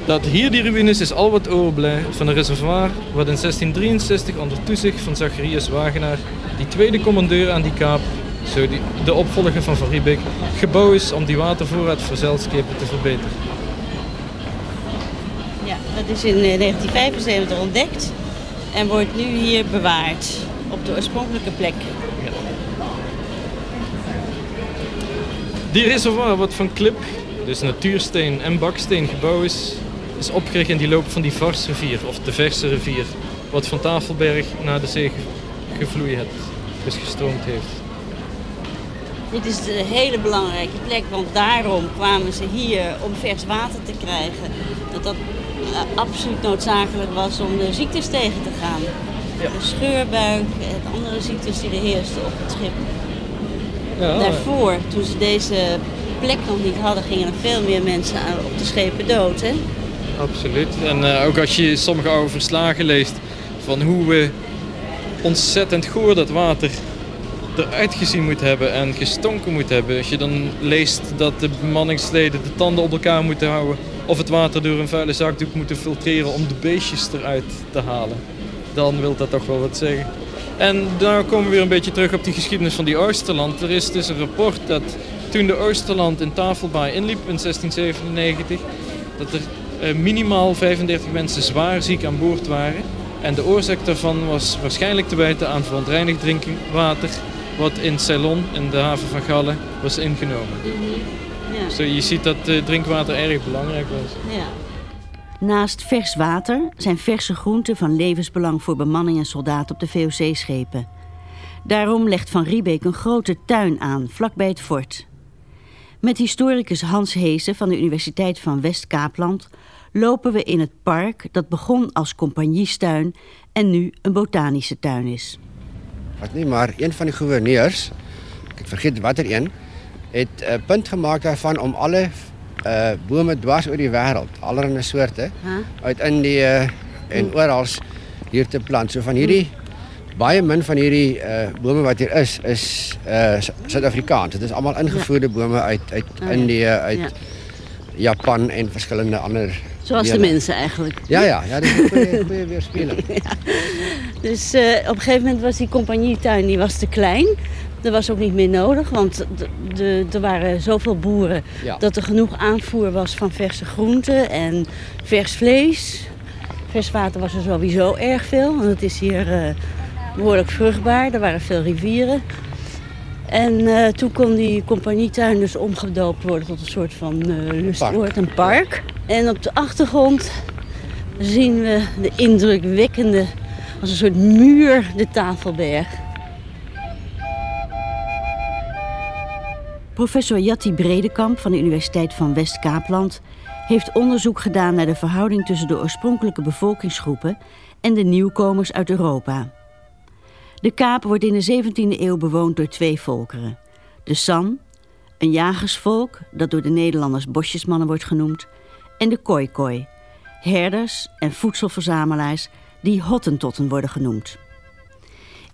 dat 0.05 0.27
hier 0.27 0.51
die 0.51 0.63
ruïnes 0.63 1.01
is 1.01 1.13
al 1.13 1.31
wat 1.31 1.49
overblijft 1.49 2.17
van 2.17 2.29
een 2.29 2.35
reservoir 2.35 2.91
wat 3.13 3.29
in 3.29 3.37
1663 3.41 4.37
onder 4.37 4.63
toezicht 4.63 5.01
van 5.01 5.17
Zacharias 5.17 5.69
Wagenaar, 5.69 6.19
die 6.57 6.69
tweede 6.69 7.01
commandeur 7.01 7.51
aan 7.51 7.63
die 7.63 7.73
kaap, 7.73 8.01
zo 8.55 8.69
die, 8.69 8.81
de 9.05 9.15
opvolger 9.15 9.63
van 9.63 9.77
Van 9.77 9.89
Riebeek, 9.91 10.19
gebouwd 10.59 10.95
is 10.95 11.13
om 11.13 11.25
die 11.25 11.37
watervoorraad 11.37 12.03
voor 12.03 12.17
zeilschepen 12.17 12.77
te 12.79 12.87
verbeteren. 12.87 13.31
Dat 16.07 16.17
is 16.17 16.25
in 16.25 16.35
eh, 16.35 16.59
1975 16.59 17.59
ontdekt 17.59 18.13
en 18.75 18.87
wordt 18.89 19.17
nu 19.17 19.23
hier 19.23 19.65
bewaard 19.67 20.27
op 20.69 20.85
de 20.85 20.93
oorspronkelijke 20.95 21.51
plek. 21.51 21.75
Die 25.73 25.85
reservoir 25.85 26.37
wat 26.37 26.55
van 26.55 26.73
klip, 26.73 26.99
dus 27.45 27.61
natuursteen 27.61 28.41
en 28.43 28.59
baksteen 28.59 29.07
gebouwd 29.09 29.45
is, 29.45 29.73
is 30.19 30.31
opgericht 30.31 30.69
in 30.71 30.77
die 30.77 30.89
loop 30.89 31.11
van 31.11 31.23
die 31.23 31.33
Varsrivier, 31.33 31.99
of 32.09 32.19
de 32.19 32.33
Verse 32.33 32.69
rivier, 32.69 33.05
wat 33.51 33.67
van 33.67 33.81
Tafelberg 33.81 34.47
naar 34.65 34.81
de 34.81 34.87
zee 34.87 35.09
ge- 35.09 35.79
gevloeid 35.79 36.17
heeft, 36.17 36.29
dus 36.85 36.95
gestroomd 36.97 37.45
heeft. 37.45 37.67
Dit 39.31 39.47
is 39.47 39.65
de 39.65 39.85
hele 39.93 40.19
belangrijke 40.19 40.79
plek, 40.87 41.03
want 41.11 41.27
daarom 41.33 41.85
kwamen 41.97 42.33
ze 42.33 42.45
hier 42.53 42.83
om 43.01 43.13
vers 43.21 43.45
water 43.47 43.79
te 43.85 43.93
krijgen. 44.05 44.53
Dat 44.93 45.03
dat 45.03 45.15
eh, 45.15 45.19
absoluut 45.95 46.43
noodzakelijk 46.43 47.15
was 47.15 47.41
om 47.41 47.59
de 47.59 47.73
ziektes 47.73 48.07
tegen 48.07 48.43
te 48.43 48.51
gaan. 48.63 48.81
De 49.39 49.49
scheurbuik 49.59 50.45
en 50.61 50.93
andere 50.95 51.21
ziektes 51.21 51.61
die 51.61 51.71
er 51.71 51.81
heersten 51.81 52.25
op 52.25 52.33
het 52.43 52.51
schip. 52.51 52.73
Ja, 54.01 54.19
Daarvoor, 54.19 54.77
toen 54.89 55.05
ze 55.05 55.19
deze 55.19 55.79
plek 56.21 56.39
nog 56.47 56.65
niet 56.65 56.77
hadden, 56.81 57.03
gingen 57.03 57.27
er 57.27 57.33
veel 57.41 57.63
meer 57.63 57.83
mensen 57.83 58.19
op 58.45 58.59
de 58.59 58.65
schepen 58.65 59.09
dood, 59.09 59.41
hè? 59.41 59.53
Absoluut. 60.21 60.69
En 60.85 60.99
uh, 60.99 61.27
ook 61.27 61.39
als 61.39 61.57
je 61.57 61.77
sommige 61.77 62.09
oude 62.09 62.29
verslagen 62.29 62.85
leest 62.85 63.13
van 63.65 63.83
hoe 63.83 64.07
we 64.07 64.31
ontzettend 65.23 65.87
goor 65.87 66.15
dat 66.15 66.31
water 66.31 66.71
eruit 67.57 67.95
gezien 67.95 68.25
moet 68.25 68.41
hebben 68.41 68.73
en 68.73 68.95
gestonken 68.95 69.53
moet 69.53 69.69
hebben. 69.69 69.99
Als 69.99 70.09
je 70.09 70.17
dan 70.17 70.49
leest 70.61 71.03
dat 71.17 71.41
de 71.41 71.49
bemanningsleden 71.61 72.43
de 72.43 72.55
tanden 72.55 72.85
op 72.85 72.93
elkaar 72.93 73.23
moeten 73.23 73.49
houden 73.49 73.77
of 74.11 74.19
het 74.19 74.29
water 74.29 74.63
door 74.63 74.79
een 74.79 74.89
vuile 74.89 75.13
zakdoek 75.13 75.55
moeten 75.55 75.77
filtreren 75.77 76.33
om 76.33 76.49
de 76.49 76.55
beestjes 76.61 77.09
eruit 77.13 77.45
te 77.71 77.81
halen, 77.81 78.17
dan 78.75 79.01
wil 79.01 79.17
dat 79.17 79.31
toch 79.31 79.47
wel 79.47 79.61
wat 79.61 79.77
zeggen. 79.77 80.07
En 80.57 80.89
daar 80.99 81.25
komen 81.25 81.45
we 81.45 81.51
weer 81.51 81.61
een 81.61 81.69
beetje 81.69 81.93
terug 81.93 82.13
op 82.13 82.25
die 82.25 82.33
geschiedenis 82.33 82.75
van 82.75 82.85
die 82.85 82.97
Oosterland. 82.97 83.63
Er 83.63 83.71
is 83.71 83.91
dus 83.91 84.09
een 84.09 84.19
rapport 84.19 84.61
dat 84.67 84.83
toen 85.29 85.47
de 85.47 85.57
Oosterland 85.57 86.21
in 86.21 86.33
Tafelbaai 86.33 86.93
inliep 86.93 87.19
in 87.19 87.37
1697, 87.37 88.61
dat 89.19 89.33
er 89.33 89.41
eh, 89.81 89.95
minimaal 89.95 90.55
35 90.55 91.13
mensen 91.13 91.43
zwaar 91.43 91.83
ziek 91.83 92.05
aan 92.05 92.19
boord 92.19 92.47
waren. 92.47 92.83
En 93.21 93.35
de 93.35 93.45
oorzaak 93.45 93.85
daarvan 93.85 94.27
was 94.27 94.59
waarschijnlijk 94.61 95.09
te 95.09 95.17
wijten 95.17 95.49
aan 95.49 95.65
verontreinigd 95.65 96.21
drinkwater 96.21 97.11
wat 97.59 97.79
in 97.79 97.99
Ceylon, 97.99 98.45
in 98.53 98.71
de 98.71 98.77
haven 98.77 99.09
van 99.09 99.23
Gallen, 99.23 99.59
was 99.83 99.99
ingenomen. 99.99 100.59
Ja. 101.71 101.77
Zo, 101.77 101.83
je 101.83 102.01
ziet 102.01 102.25
dat 102.25 102.49
uh, 102.49 102.65
drinkwater 102.65 103.15
erg 103.15 103.45
belangrijk 103.45 103.87
was. 103.89 104.35
Ja. 104.35 104.47
Naast 105.41 105.83
vers 105.83 106.17
water 106.17 106.69
zijn 106.77 106.99
verse 106.99 107.35
groenten 107.35 107.77
van 107.77 107.97
levensbelang 107.97 108.63
voor 108.63 108.77
bemanning 108.77 109.19
en 109.19 109.25
soldaten 109.25 109.75
op 109.75 109.81
de 109.81 109.89
VOC-schepen. 109.89 110.89
Daarom 111.65 112.09
legt 112.09 112.31
Van 112.31 112.45
Riebeek 112.45 112.85
een 112.85 112.93
grote 112.93 113.37
tuin 113.47 113.81
aan, 113.81 114.09
vlakbij 114.09 114.49
het 114.49 114.61
fort. 114.61 115.07
Met 116.01 116.19
historicus 116.19 116.83
Hans 116.83 117.15
Heesen 117.15 117.55
van 117.55 117.69
de 117.69 117.79
Universiteit 117.79 118.39
van 118.39 118.61
West-Kaapland 118.61 119.49
lopen 119.93 120.33
we 120.33 120.43
in 120.43 120.61
het 120.61 120.73
park 120.83 121.29
dat 121.33 121.49
begon 121.49 121.93
als 121.93 122.15
compagniestuin 122.15 123.15
en 123.53 123.71
nu 123.71 123.93
een 124.03 124.13
botanische 124.13 124.79
tuin 124.79 125.07
is. 125.07 125.39
Wat 126.21 126.35
nie 126.35 126.47
maar 126.47 126.75
een 126.77 126.93
van 126.93 127.07
die 127.07 127.15
gouverneurs, 127.15 127.91
ek 128.57 128.67
vergeet 128.67 129.01
watter 129.01 129.33
een, 129.33 129.51
het 130.11 130.29
'n 130.41 130.53
uh, 130.53 130.67
punt 130.67 130.89
gemaak 130.89 131.23
daarvan 131.23 131.59
om 131.59 131.75
alle 131.75 132.09
uh 132.67 132.91
bome 133.07 133.39
dwars 133.39 133.69
oor 133.69 133.77
die 133.77 133.91
wêreld, 133.91 134.29
allerlei 134.41 134.83
soorte, 134.83 135.31
huh? 135.43 135.65
uit 135.83 136.01
Indië 136.01 136.69
en 137.09 137.35
oral 137.35 137.67
hier 138.31 138.47
te 138.47 138.61
plant. 138.61 138.91
So 138.91 139.01
van 139.01 139.15
hierdie 139.15 139.49
baie 140.17 140.43
min 140.43 140.63
van 140.63 140.77
hierdie 140.77 141.19
uh 141.19 141.49
bome 141.61 141.81
wat 141.81 141.99
hier 141.99 142.13
is 142.13 142.39
is 142.43 142.97
uh 143.07 143.41
Suid-Afrikaans. 143.67 144.33
Dit 144.33 144.43
is 144.43 144.53
almal 144.53 144.79
ingevoerde 144.79 145.29
bome 145.29 145.61
uit 145.61 145.93
uit 145.93 146.05
oh, 146.23 146.31
Indië, 146.31 146.67
uit 146.67 146.99
ja. 146.99 147.09
Japan 147.95 148.51
en 148.51 148.71
verskillende 148.73 149.17
ander 149.17 149.61
Zoals 149.83 150.11
de 150.11 150.19
mensen 150.19 150.55
eigenlijk. 150.55 151.01
Ja, 151.07 151.23
ja, 151.23 151.43
ja, 151.49 151.61
dat 151.61 151.63
is 151.63 151.79
een 151.79 151.89
goede, 151.89 152.23
goede 152.27 152.47
weerspiegeling. 152.53 153.05
ja. 153.09 153.33
Dus 154.21 154.55
uh, 154.55 154.61
op 154.89 154.95
een 154.95 155.01
gegeven 155.01 155.23
moment 155.23 155.41
was 155.41 155.57
die 155.57 155.69
compagnietuin 155.69 156.47
die 156.47 156.59
was 156.59 156.79
te 156.79 156.87
klein. 156.87 157.27
Dat 157.81 157.93
was 157.93 158.11
ook 158.11 158.19
niet 158.19 158.35
meer 158.35 158.49
nodig, 158.49 158.91
want 158.91 159.27
er 160.13 160.21
waren 160.21 160.61
zoveel 160.61 160.99
boeren 160.99 161.43
dat 161.79 161.97
er 161.97 162.03
genoeg 162.03 162.39
aanvoer 162.39 162.93
was 162.93 163.15
van 163.15 163.31
verse 163.31 163.65
groenten 163.65 164.31
en 164.31 164.67
vers 165.05 165.37
vlees. 165.37 166.09
Vers 166.71 166.91
water 166.91 167.21
was 167.21 167.35
er 167.35 167.43
sowieso 167.43 167.95
erg 167.95 168.25
veel, 168.25 168.57
want 168.57 168.69
het 168.69 168.83
is 168.83 168.99
hier 168.99 169.33
uh, 169.33 169.55
behoorlijk 170.17 170.51
vruchtbaar. 170.51 171.13
Er 171.13 171.21
waren 171.21 171.41
veel 171.41 171.63
rivieren. 171.63 172.23
En 173.27 173.61
uh, 173.61 173.87
toen 173.87 174.13
kon 174.13 174.35
die 174.35 174.65
compagnietuin 174.65 175.39
dus 175.39 175.57
omgedoopt 175.57 176.23
worden 176.23 176.47
tot 176.47 176.61
een 176.61 176.67
soort 176.67 176.95
van 176.95 177.31
uh, 177.31 177.63
lustoord, 177.63 178.17
een 178.17 178.35
park. 178.35 178.83
En 179.07 179.29
op 179.29 179.43
de 179.43 179.55
achtergrond 179.55 180.31
zien 181.19 181.61
we 181.61 181.83
de 182.03 182.11
indrukwekkende, 182.17 183.25
als 183.81 183.91
een 183.91 183.97
soort 183.97 184.17
muur, 184.17 184.91
de 184.97 185.07
Tafelberg. 185.13 185.87
Professor 190.01 190.39
Jatti 190.39 190.73
Bredekamp 190.73 191.39
van 191.39 191.51
de 191.51 191.59
Universiteit 191.59 192.15
van 192.15 192.35
West-Kaapland 192.35 193.21
heeft 193.45 193.93
onderzoek 193.93 194.41
gedaan 194.41 194.75
naar 194.75 194.87
de 194.87 194.95
verhouding 194.95 195.47
tussen 195.47 195.69
de 195.69 195.79
oorspronkelijke 195.79 196.43
bevolkingsgroepen 196.43 197.39
en 197.81 197.95
de 197.95 198.03
nieuwkomers 198.03 198.73
uit 198.73 198.91
Europa. 198.91 199.53
De 200.55 200.71
Kaap 200.71 201.03
wordt 201.03 201.25
in 201.25 201.33
de 201.33 201.63
17e 201.65 202.01
eeuw 202.01 202.17
bewoond 202.17 202.57
door 202.57 202.67
twee 202.67 203.01
volkeren. 203.01 203.59
De 204.05 204.15
San, 204.15 204.59
een 205.19 205.31
jagersvolk 205.31 206.19
dat 206.31 206.51
door 206.51 206.63
de 206.63 206.71
Nederlanders 206.71 207.27
bosjesmannen 207.27 207.87
wordt 207.87 208.05
genoemd, 208.05 208.47
en 208.99 209.09
de 209.09 209.17
Khoikhoi, 209.17 209.87
herders 210.41 211.09
en 211.19 211.33
voedselverzamelaars 211.33 212.49
die 212.83 213.03
Hottentotten 213.03 213.69
worden 213.69 213.91
genoemd. 213.91 214.39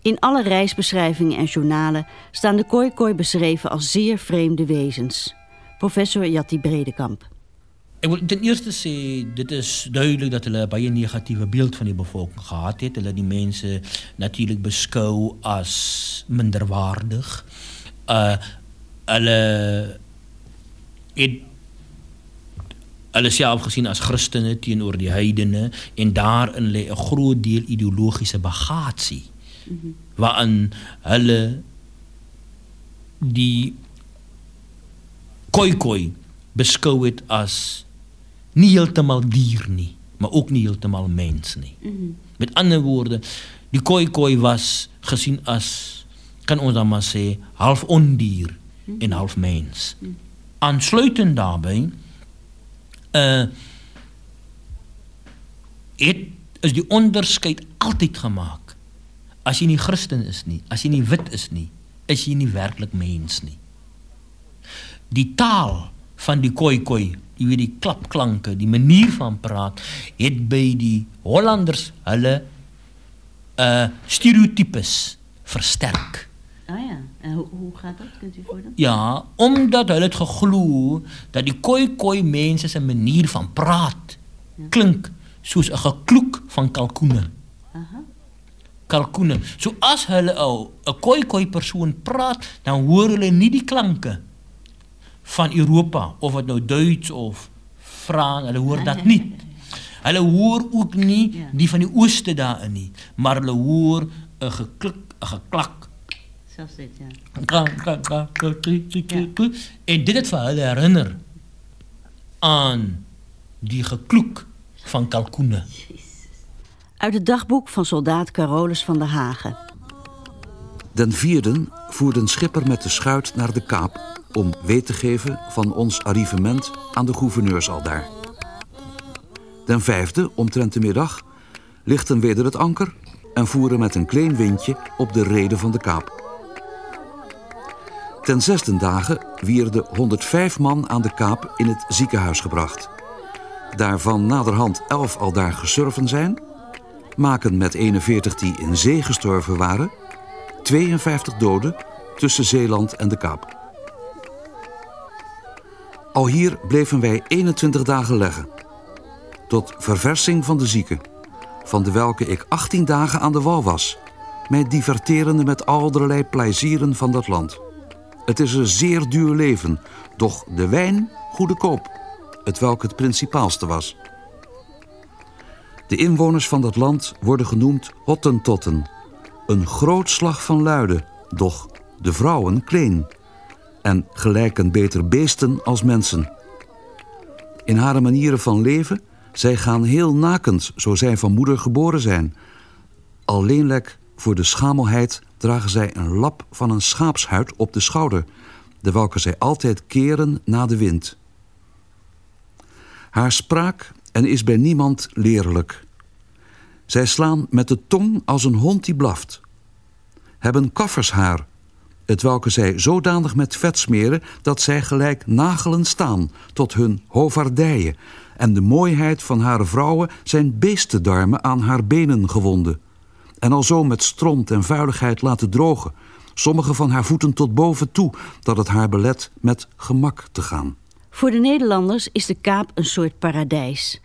In 0.07 0.19
alle 0.19 0.43
reisbeschrijvingen 0.43 1.39
en 1.39 1.45
journalen 1.45 2.07
staan 2.31 2.57
de 2.57 2.65
Khoikhoi 2.65 3.15
beschreven 3.15 3.71
als 3.71 3.91
zeer 3.91 4.19
vreemde 4.19 4.67
wezens. 4.67 5.35
Professor 5.79 6.27
Jatti 6.27 6.59
Bredekamp. 6.59 7.29
Ten 8.27 8.41
eerste 8.41 8.71
zeggen, 8.71 9.31
dit 9.35 9.51
is 9.51 9.89
duidelijk 9.91 10.31
dat 10.31 10.45
hulle 10.45 10.67
baie 10.67 10.91
negatieve 10.91 11.47
beeld 11.47 11.77
van 11.77 11.87
die 11.87 11.95
bevolking 11.95 12.41
gehad 12.41 12.81
het. 12.81 12.95
Hulle 12.97 13.13
die 13.13 13.25
mensen 13.25 13.83
natuurlijk 14.17 14.63
beschouwen 14.63 15.37
als 15.41 16.25
minderwaardig. 16.27 17.45
Uh 18.07 18.37
hulle 19.05 19.99
het 21.15 21.33
hulle 23.11 23.31
self 23.31 23.63
gesien 23.63 23.87
as 23.87 24.01
Christene 24.01 24.59
die 24.99 25.11
heidene 25.11 25.71
en 25.95 26.13
daarin 26.13 26.71
lê 26.71 26.91
'n 26.91 26.97
groot 26.97 27.43
deel 27.43 27.63
ideologiese 27.67 28.39
bagasie. 28.39 29.35
Mm 29.67 29.79
-hmm. 29.83 29.95
Waarin 30.15 30.73
hulle 31.01 31.63
die 33.19 33.75
koi-koi 35.51 36.13
beskou 36.53 37.05
het 37.07 37.23
as 37.27 37.85
nie 38.53 38.71
heeltemal 38.71 39.21
dier 39.29 39.67
nie, 39.69 39.95
maar 40.17 40.31
ook 40.31 40.51
nie 40.51 40.63
heeltemal 40.63 41.09
mens 41.09 41.55
nie. 41.55 41.77
Mm 41.81 41.97
-hmm. 41.97 42.17
Met 42.37 42.55
ander 42.55 42.81
woorde, 42.81 43.21
die 43.71 43.81
koi-koi 43.83 44.39
was 44.39 44.89
gesien 45.01 45.41
as 45.45 46.05
kan 46.45 46.59
ons 46.59 46.75
dan 46.75 46.89
maar 46.89 47.05
sê 47.05 47.39
half 47.53 47.85
ondier 47.85 48.51
mm 48.51 48.95
-hmm. 48.95 49.01
en 49.01 49.13
half 49.13 49.37
mens. 49.37 49.97
Mm 49.99 50.09
-hmm. 50.09 50.17
Aansluitend 50.59 51.37
daarbey 51.37 51.91
uh 53.13 53.45
het 55.97 56.17
is 56.61 56.73
die 56.73 56.85
onderskeid 56.89 57.63
altyd 57.79 58.19
gemaak. 58.19 58.66
As 59.47 59.61
jy 59.63 59.71
nie 59.71 59.79
Christen 59.79 60.25
is 60.27 60.43
nie, 60.47 60.61
as 60.69 60.83
jy 60.83 60.91
nie 60.91 61.05
wit 61.07 61.31
is 61.37 61.51
nie, 61.55 61.69
is 62.11 62.27
jy 62.27 62.35
nie 62.35 62.51
werklik 62.51 62.95
mens 62.97 63.43
nie. 63.47 63.59
Die 65.15 65.31
taal 65.39 65.87
van 66.27 66.43
die 66.43 66.51
koi 66.51 66.81
koi 66.83 67.15
jy 67.37 67.49
weet 67.51 67.61
die 67.61 67.73
klapklanke, 67.85 68.55
die 68.57 68.69
manier 68.69 69.11
van 69.17 69.39
praat 69.43 69.83
het 70.17 70.39
by 70.51 70.63
die 70.79 70.99
Hollanders 71.27 71.91
hulle 72.09 72.39
uh 73.61 73.87
stereotypes 74.11 75.17
versterk. 75.47 76.27
Ah 76.67 76.81
ja, 76.81 76.97
en 77.23 77.37
hoe, 77.39 77.47
hoe 77.51 77.71
gaat 77.79 77.99
dat? 77.99 78.09
Kunt 78.21 78.37
u 78.37 78.43
voordoen? 78.47 78.73
Ja, 78.77 79.25
omdat 79.37 79.89
hulle 79.89 80.09
het 80.09 80.19
geglo 80.19 81.03
dat 81.31 81.47
die 81.47 81.57
koi 81.61 81.95
koi 81.97 82.23
mense 82.27 82.69
se 82.69 82.81
manier 82.81 83.29
van 83.29 83.53
praat 83.53 84.17
ja. 84.57 84.67
klink 84.69 85.11
soos 85.43 85.71
'n 85.71 85.79
gekloek 85.79 86.43
van 86.49 86.71
kalkoene. 86.71 87.31
Aha. 88.87 89.03
Kalkoene. 89.03 89.41
So 89.59 89.75
as 89.81 90.07
hulle 90.07 90.33
'n 90.33 91.01
koi 91.01 91.25
koi 91.27 91.47
persoon 91.47 92.03
praat, 92.03 92.47
dan 92.63 92.87
hoor 92.87 93.09
hulle 93.09 93.31
nie 93.31 93.51
die 93.51 93.65
klanke 93.65 94.21
van 95.23 95.53
Europa 95.53 96.15
of 96.21 96.35
dit 96.35 96.47
nou 96.47 96.65
Duits 96.65 97.11
of 97.11 97.51
Frans, 97.79 98.47
hulle 98.47 98.59
hoor 98.59 98.85
dat 98.85 99.05
nie. 99.05 99.35
Hulle 100.03 100.19
hoor 100.21 100.69
ook 100.71 100.95
nie 100.95 101.45
die 101.53 101.69
van 101.69 101.81
die 101.81 101.91
ooste 101.95 102.35
daarin 102.35 102.73
nie, 102.73 102.91
maar 103.17 103.37
hulle 103.41 103.53
hoor 103.53 104.07
'n 104.41 104.51
geklik, 104.51 104.95
'n 105.21 105.27
geklak. 105.27 105.89
Selfs 106.57 106.77
dit, 106.77 106.91
ja. 106.99 107.07
En 109.85 110.05
dit 110.05 110.15
het 110.17 110.27
vir 110.29 110.39
hulle 110.39 110.61
herinner 110.61 111.17
aan 112.39 113.05
die 113.59 113.83
gekloek 113.83 114.47
van 114.85 115.09
kalkoene. 115.09 115.65
Uit 116.97 117.15
het 117.15 117.27
dagboek 117.27 117.69
van 117.69 117.85
soldaat 117.85 118.31
Carolus 118.31 118.85
van 118.85 118.99
der 118.99 119.09
Hagen. 119.09 119.57
Den 120.93 121.13
vierden 121.13 121.73
voerden 121.89 122.29
schipper 122.29 122.67
met 122.67 122.83
de 122.83 122.89
schuit 122.89 123.33
naar 123.35 123.53
de 123.53 123.65
Kaap 123.65 124.01
om 124.33 124.55
weet 124.63 124.87
te 124.87 124.93
geven 124.93 125.39
van 125.49 125.73
ons 125.75 126.05
arrivement 126.05 126.71
aan 126.93 127.07
de 127.07 127.15
gouverneurs 127.15 127.71
aldaar. 127.71 128.09
Den 129.65 129.81
vijfde, 129.81 130.31
omtrent 130.35 130.73
de 130.73 130.81
middag, 130.81 131.23
lichten 131.85 132.21
weder 132.21 132.45
het 132.45 132.57
anker 132.57 132.95
en 133.35 133.47
voeren 133.47 133.79
met 133.79 133.95
een 133.95 134.07
klein 134.07 134.37
windje 134.37 134.77
op 134.97 135.13
de 135.13 135.23
reden 135.23 135.59
van 135.59 135.71
de 135.71 135.79
kaap. 135.79 136.25
Ten 138.23 138.43
zesde 138.43 138.77
dagen 138.77 139.19
wierden 139.41 139.87
105 139.97 140.59
man 140.59 140.89
aan 140.89 141.03
de 141.03 141.15
kaap 141.15 141.53
in 141.57 141.67
het 141.67 141.85
ziekenhuis 141.89 142.41
gebracht. 142.41 142.89
Daarvan 143.77 144.27
naderhand 144.27 144.83
11 144.89 145.17
al 145.17 145.33
daar 145.33 145.53
gesurven 145.53 146.09
zijn, 146.09 146.46
maken 147.17 147.57
met 147.57 147.75
41 147.75 148.35
die 148.35 148.55
in 148.59 148.77
zee 148.77 149.03
gestorven 149.03 149.57
waren, 149.57 149.91
52 150.63 151.35
doden 151.35 151.77
tussen 152.17 152.45
Zeeland 152.45 152.97
en 152.97 153.09
de 153.09 153.17
Kaap. 153.17 153.57
Al 156.13 156.27
hier 156.27 156.59
bleven 156.69 157.01
wij 157.01 157.23
21 157.29 157.83
dagen 157.83 158.17
leggen. 158.17 158.49
Tot 159.49 159.75
verversing 159.79 160.45
van 160.45 160.59
de 160.59 160.67
zieken, 160.67 161.01
van 161.65 161.83
de 161.83 161.91
welke 161.91 162.27
ik 162.27 162.47
18 162.49 162.85
dagen 162.85 163.21
aan 163.21 163.33
de 163.33 163.41
wal 163.43 163.63
was, 163.63 163.99
mij 164.49 164.65
diverterende 164.65 165.45
met 165.45 165.67
allerlei 165.67 166.25
plezieren 166.25 166.95
van 166.95 167.13
dat 167.13 167.29
land. 167.29 167.59
Het 168.25 168.41
is 168.41 168.55
een 168.55 168.67
zeer 168.67 169.09
duur 169.09 169.35
leven, 169.35 169.81
doch 170.17 170.45
de 170.45 170.69
wijn 170.69 171.11
goede 171.33 171.57
koop, 171.57 171.91
het 172.45 172.59
welk 172.59 172.83
het 172.83 172.97
principaalste 172.97 173.67
was. 173.67 173.97
De 175.87 175.97
inwoners 175.97 176.49
van 176.49 176.61
dat 176.61 176.77
land 176.77 177.15
worden 177.21 177.47
genoemd 177.47 177.93
Hottentotten, 178.05 178.91
een 179.47 179.67
groot 179.67 180.11
slag 180.11 180.45
van 180.45 180.63
luiden, 180.63 181.05
doch 181.29 181.69
de 182.01 182.13
vrouwen 182.13 182.65
kleen 182.65 183.07
en 183.83 184.07
gelijken 184.13 184.71
beter 184.71 185.09
beesten 185.09 185.65
als 185.65 185.83
mensen. 185.83 186.33
In 187.65 187.77
haar 187.77 188.03
manieren 188.03 188.39
van 188.39 188.61
leven, 188.61 189.01
zij 189.33 189.57
gaan 189.57 189.85
heel 189.85 190.15
nakend, 190.15 190.73
zo 190.77 190.95
zij 190.95 191.17
van 191.17 191.33
moeder 191.33 191.59
geboren 191.59 192.01
zijn. 192.01 192.37
Alleenlijk 193.25 193.99
voor 194.17 194.35
de 194.35 194.43
schamelheid 194.43 195.23
dragen 195.37 195.71
zij 195.71 195.97
een 195.97 196.15
lap 196.15 196.45
van 196.51 196.71
een 196.71 196.83
schaapshuid 196.83 197.57
op 197.57 197.73
de 197.73 197.81
schouder, 197.81 198.25
de 198.81 198.93
welke 198.93 199.19
zij 199.19 199.35
altijd 199.39 199.87
keren 199.87 200.41
na 200.45 200.67
de 200.67 200.77
wind. 200.77 201.17
Haar 203.11 203.33
spraak 203.33 203.93
en 204.17 204.25
is 204.25 204.45
bij 204.45 204.57
niemand 204.57 205.09
leerlijk. 205.13 205.85
Zij 206.87 207.07
slaan 207.07 207.47
met 207.51 207.69
de 207.69 207.79
tong 207.87 208.23
als 208.25 208.45
een 208.45 208.55
hond 208.55 208.85
die 208.85 208.95
blaft. 208.95 209.41
Hebben 210.39 210.73
kaffershaar, 210.73 211.47
het 212.05 212.23
welke 212.23 212.51
zij 212.51 212.79
zodanig 212.79 213.35
met 213.35 213.57
vet 213.57 213.79
smeren 213.79 214.23
dat 214.43 214.61
zij 214.61 214.83
gelijk 214.83 215.27
nagelen 215.27 215.85
staan 215.85 216.31
tot 216.53 216.75
hun 216.75 217.03
hovardijen 217.07 217.97
en 218.37 218.55
de 218.55 218.61
mooiheid 218.61 219.23
van 219.23 219.41
haar 219.41 219.67
vrouwen 219.67 220.11
zijn 220.25 220.59
beestendarmen 220.59 221.45
aan 221.45 221.61
haar 221.61 221.87
benen 221.87 222.31
gewonden 222.31 222.81
en 223.39 223.53
alzo 223.53 223.85
met 223.85 224.03
stront 224.03 224.51
en 224.51 224.63
vuiligheid 224.63 225.23
laten 225.23 225.51
drogen, 225.51 225.93
sommige 226.35 226.75
van 226.75 226.91
haar 226.91 227.05
voeten 227.05 227.33
tot 227.33 227.55
boven 227.55 227.93
toe, 227.93 228.13
dat 228.41 228.57
het 228.57 228.69
haar 228.69 228.89
belet 228.89 229.31
met 229.41 229.69
gemak 229.77 230.29
te 230.33 230.43
gaan. 230.43 230.77
Voor 231.11 231.31
de 231.31 231.39
Nederlanders 231.39 232.09
is 232.13 232.27
de 232.27 232.35
Kaap 232.35 232.71
een 232.75 232.85
soort 232.85 233.19
paradijs. 233.19 234.01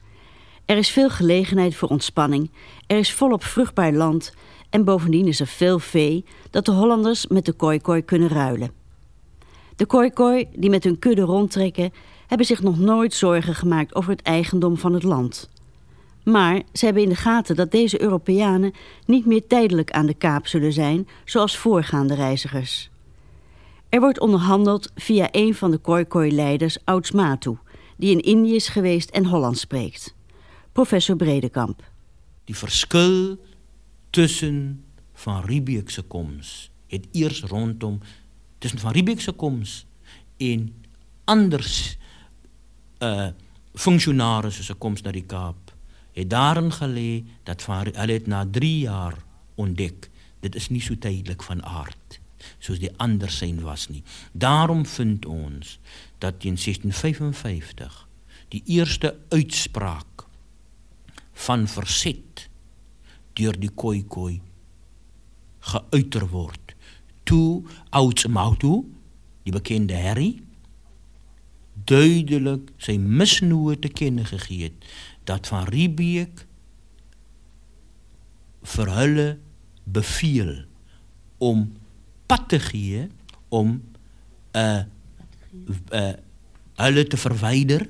Er 0.71 0.77
is 0.77 0.89
veel 0.89 1.09
gelegenheid 1.09 1.75
voor 1.75 1.89
ontspanning, 1.89 2.51
er 2.87 2.97
is 2.97 3.13
volop 3.13 3.43
vruchtbaar 3.43 3.93
land 3.93 4.33
en 4.69 4.83
bovendien 4.83 5.27
is 5.27 5.39
er 5.39 5.47
veel 5.47 5.79
vee 5.79 6.25
dat 6.49 6.65
de 6.65 6.71
Hollanders 6.71 7.27
met 7.27 7.45
de 7.45 7.53
kooikooi 7.53 8.01
kunnen 8.01 8.29
ruilen. 8.29 8.71
De 9.75 9.85
kooikooi 9.85 10.47
die 10.55 10.69
met 10.69 10.83
hun 10.83 10.99
kudde 10.99 11.21
rondtrekken 11.21 11.93
hebben 12.27 12.47
zich 12.47 12.61
nog 12.61 12.79
nooit 12.79 13.13
zorgen 13.13 13.55
gemaakt 13.55 13.95
over 13.95 14.11
het 14.11 14.21
eigendom 14.21 14.77
van 14.77 14.93
het 14.93 15.03
land. 15.03 15.49
Maar 16.23 16.61
ze 16.73 16.85
hebben 16.85 17.03
in 17.03 17.09
de 17.09 17.15
gaten 17.15 17.55
dat 17.55 17.71
deze 17.71 18.01
Europeanen 18.01 18.73
niet 19.05 19.25
meer 19.25 19.47
tijdelijk 19.47 19.91
aan 19.91 20.05
de 20.05 20.13
kaap 20.13 20.47
zullen 20.47 20.73
zijn, 20.73 21.07
zoals 21.25 21.57
voorgaande 21.57 22.15
reizigers. 22.15 22.89
Er 23.89 23.99
wordt 23.99 24.19
onderhandeld 24.19 24.91
via 24.95 25.27
een 25.31 25.55
van 25.55 25.71
de 25.71 25.81
Khoikhoi-leiders, 25.81 26.77
Oudsmatu, 26.83 27.57
die 27.97 28.11
in 28.11 28.21
Indië 28.21 28.55
is 28.55 28.67
geweest 28.67 29.09
en 29.09 29.25
Hollands 29.25 29.59
spreekt. 29.59 30.19
professor 30.71 31.15
Bredekamp. 31.15 31.83
Die 32.45 32.55
verskil 32.55 33.37
tussen 34.09 34.83
van 35.13 35.43
Riebeeck 35.45 35.89
se 35.89 36.01
koms 36.01 36.71
het 36.91 37.07
eers 37.11 37.43
rondom 37.43 37.99
tussen 38.57 38.79
van 38.79 38.91
Riebeeck 38.91 39.21
se 39.21 39.31
koms 39.31 39.85
en 40.37 40.73
anders 41.23 41.97
uh 42.99 43.07
eh, 43.07 43.31
funksionarissen 43.73 44.63
se 44.63 44.73
koms 44.73 45.01
na 45.01 45.11
die 45.15 45.23
Kaap 45.23 45.71
het 46.11 46.29
daarin 46.29 46.71
gelê 46.75 47.23
dat 47.43 47.61
van 47.61 47.87
hulle 47.95 48.13
het 48.13 48.27
na 48.27 48.45
3 48.45 48.79
jaar 48.79 49.15
ontdek 49.55 50.09
dit 50.39 50.55
is 50.55 50.67
nie 50.69 50.81
so 50.81 50.97
tydelik 50.99 51.43
van 51.43 51.63
aard 51.63 52.19
soos 52.59 52.81
die 52.81 52.91
ander 52.97 53.29
syn 53.29 53.61
was 53.61 53.87
nie. 53.87 54.03
Daarom 54.31 54.85
vind 54.85 55.25
ons 55.25 55.79
dat 56.17 56.39
teen 56.39 56.57
1655 56.57 58.07
die 58.49 58.63
eerste 58.65 59.15
uitspraak 59.29 60.27
van 61.41 61.67
verzet 61.67 62.49
door 63.33 63.59
die 63.59 63.69
kooi-kooi 63.69 64.41
geuiter 65.59 66.27
wordt. 66.29 66.75
Toe 67.23 67.63
Oudsmautu, 67.89 68.83
die 69.43 69.53
bekende 69.53 69.97
Harry, 69.97 70.41
duidelijk 71.83 72.71
zijn 72.77 73.15
misnoegen 73.15 73.79
te 73.79 73.87
kennen 73.87 74.25
gegeven 74.25 74.77
dat 75.23 75.47
Van 75.47 75.63
Riebeek 75.63 76.45
vir 78.61 78.91
hulle 78.95 79.39
beviel 79.83 80.65
om 81.37 81.71
pad 82.25 82.49
te 82.49 82.59
gee 82.59 83.07
om 83.49 83.81
uh 84.55 84.83
uh 85.91 86.13
hulle 86.81 87.03
te 87.07 87.17
verwyder. 87.17 87.89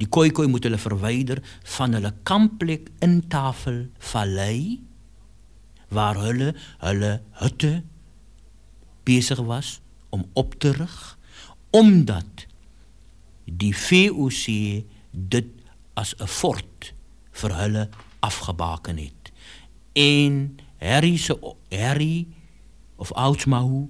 Die 0.00 0.08
koikoi 0.08 0.48
moet 0.48 0.64
hulle 0.64 0.80
verwyder 0.80 1.42
van 1.76 1.96
hulle 1.96 2.14
kampplek 2.28 2.88
in 3.04 3.20
Tafelvallei 3.28 4.80
waar 5.90 6.16
hulle 6.22 6.54
hulle 6.80 7.10
hutte 7.42 7.82
besig 9.04 9.40
was 9.48 9.80
om 10.14 10.24
op 10.38 10.54
te 10.62 10.72
rig 10.72 11.18
omdat 11.70 12.46
die 13.44 13.74
VOC 13.76 14.46
dit 15.10 15.50
as 15.94 16.14
'n 16.18 16.26
fort 16.26 16.92
vir 17.30 17.54
hulle 17.54 17.88
afgebaken 18.20 18.98
het. 18.98 19.32
En 19.92 20.58
Harry 20.78 21.16
se 21.16 21.54
Harry 21.68 22.26
of 22.96 23.12
Oudsmahu 23.12 23.88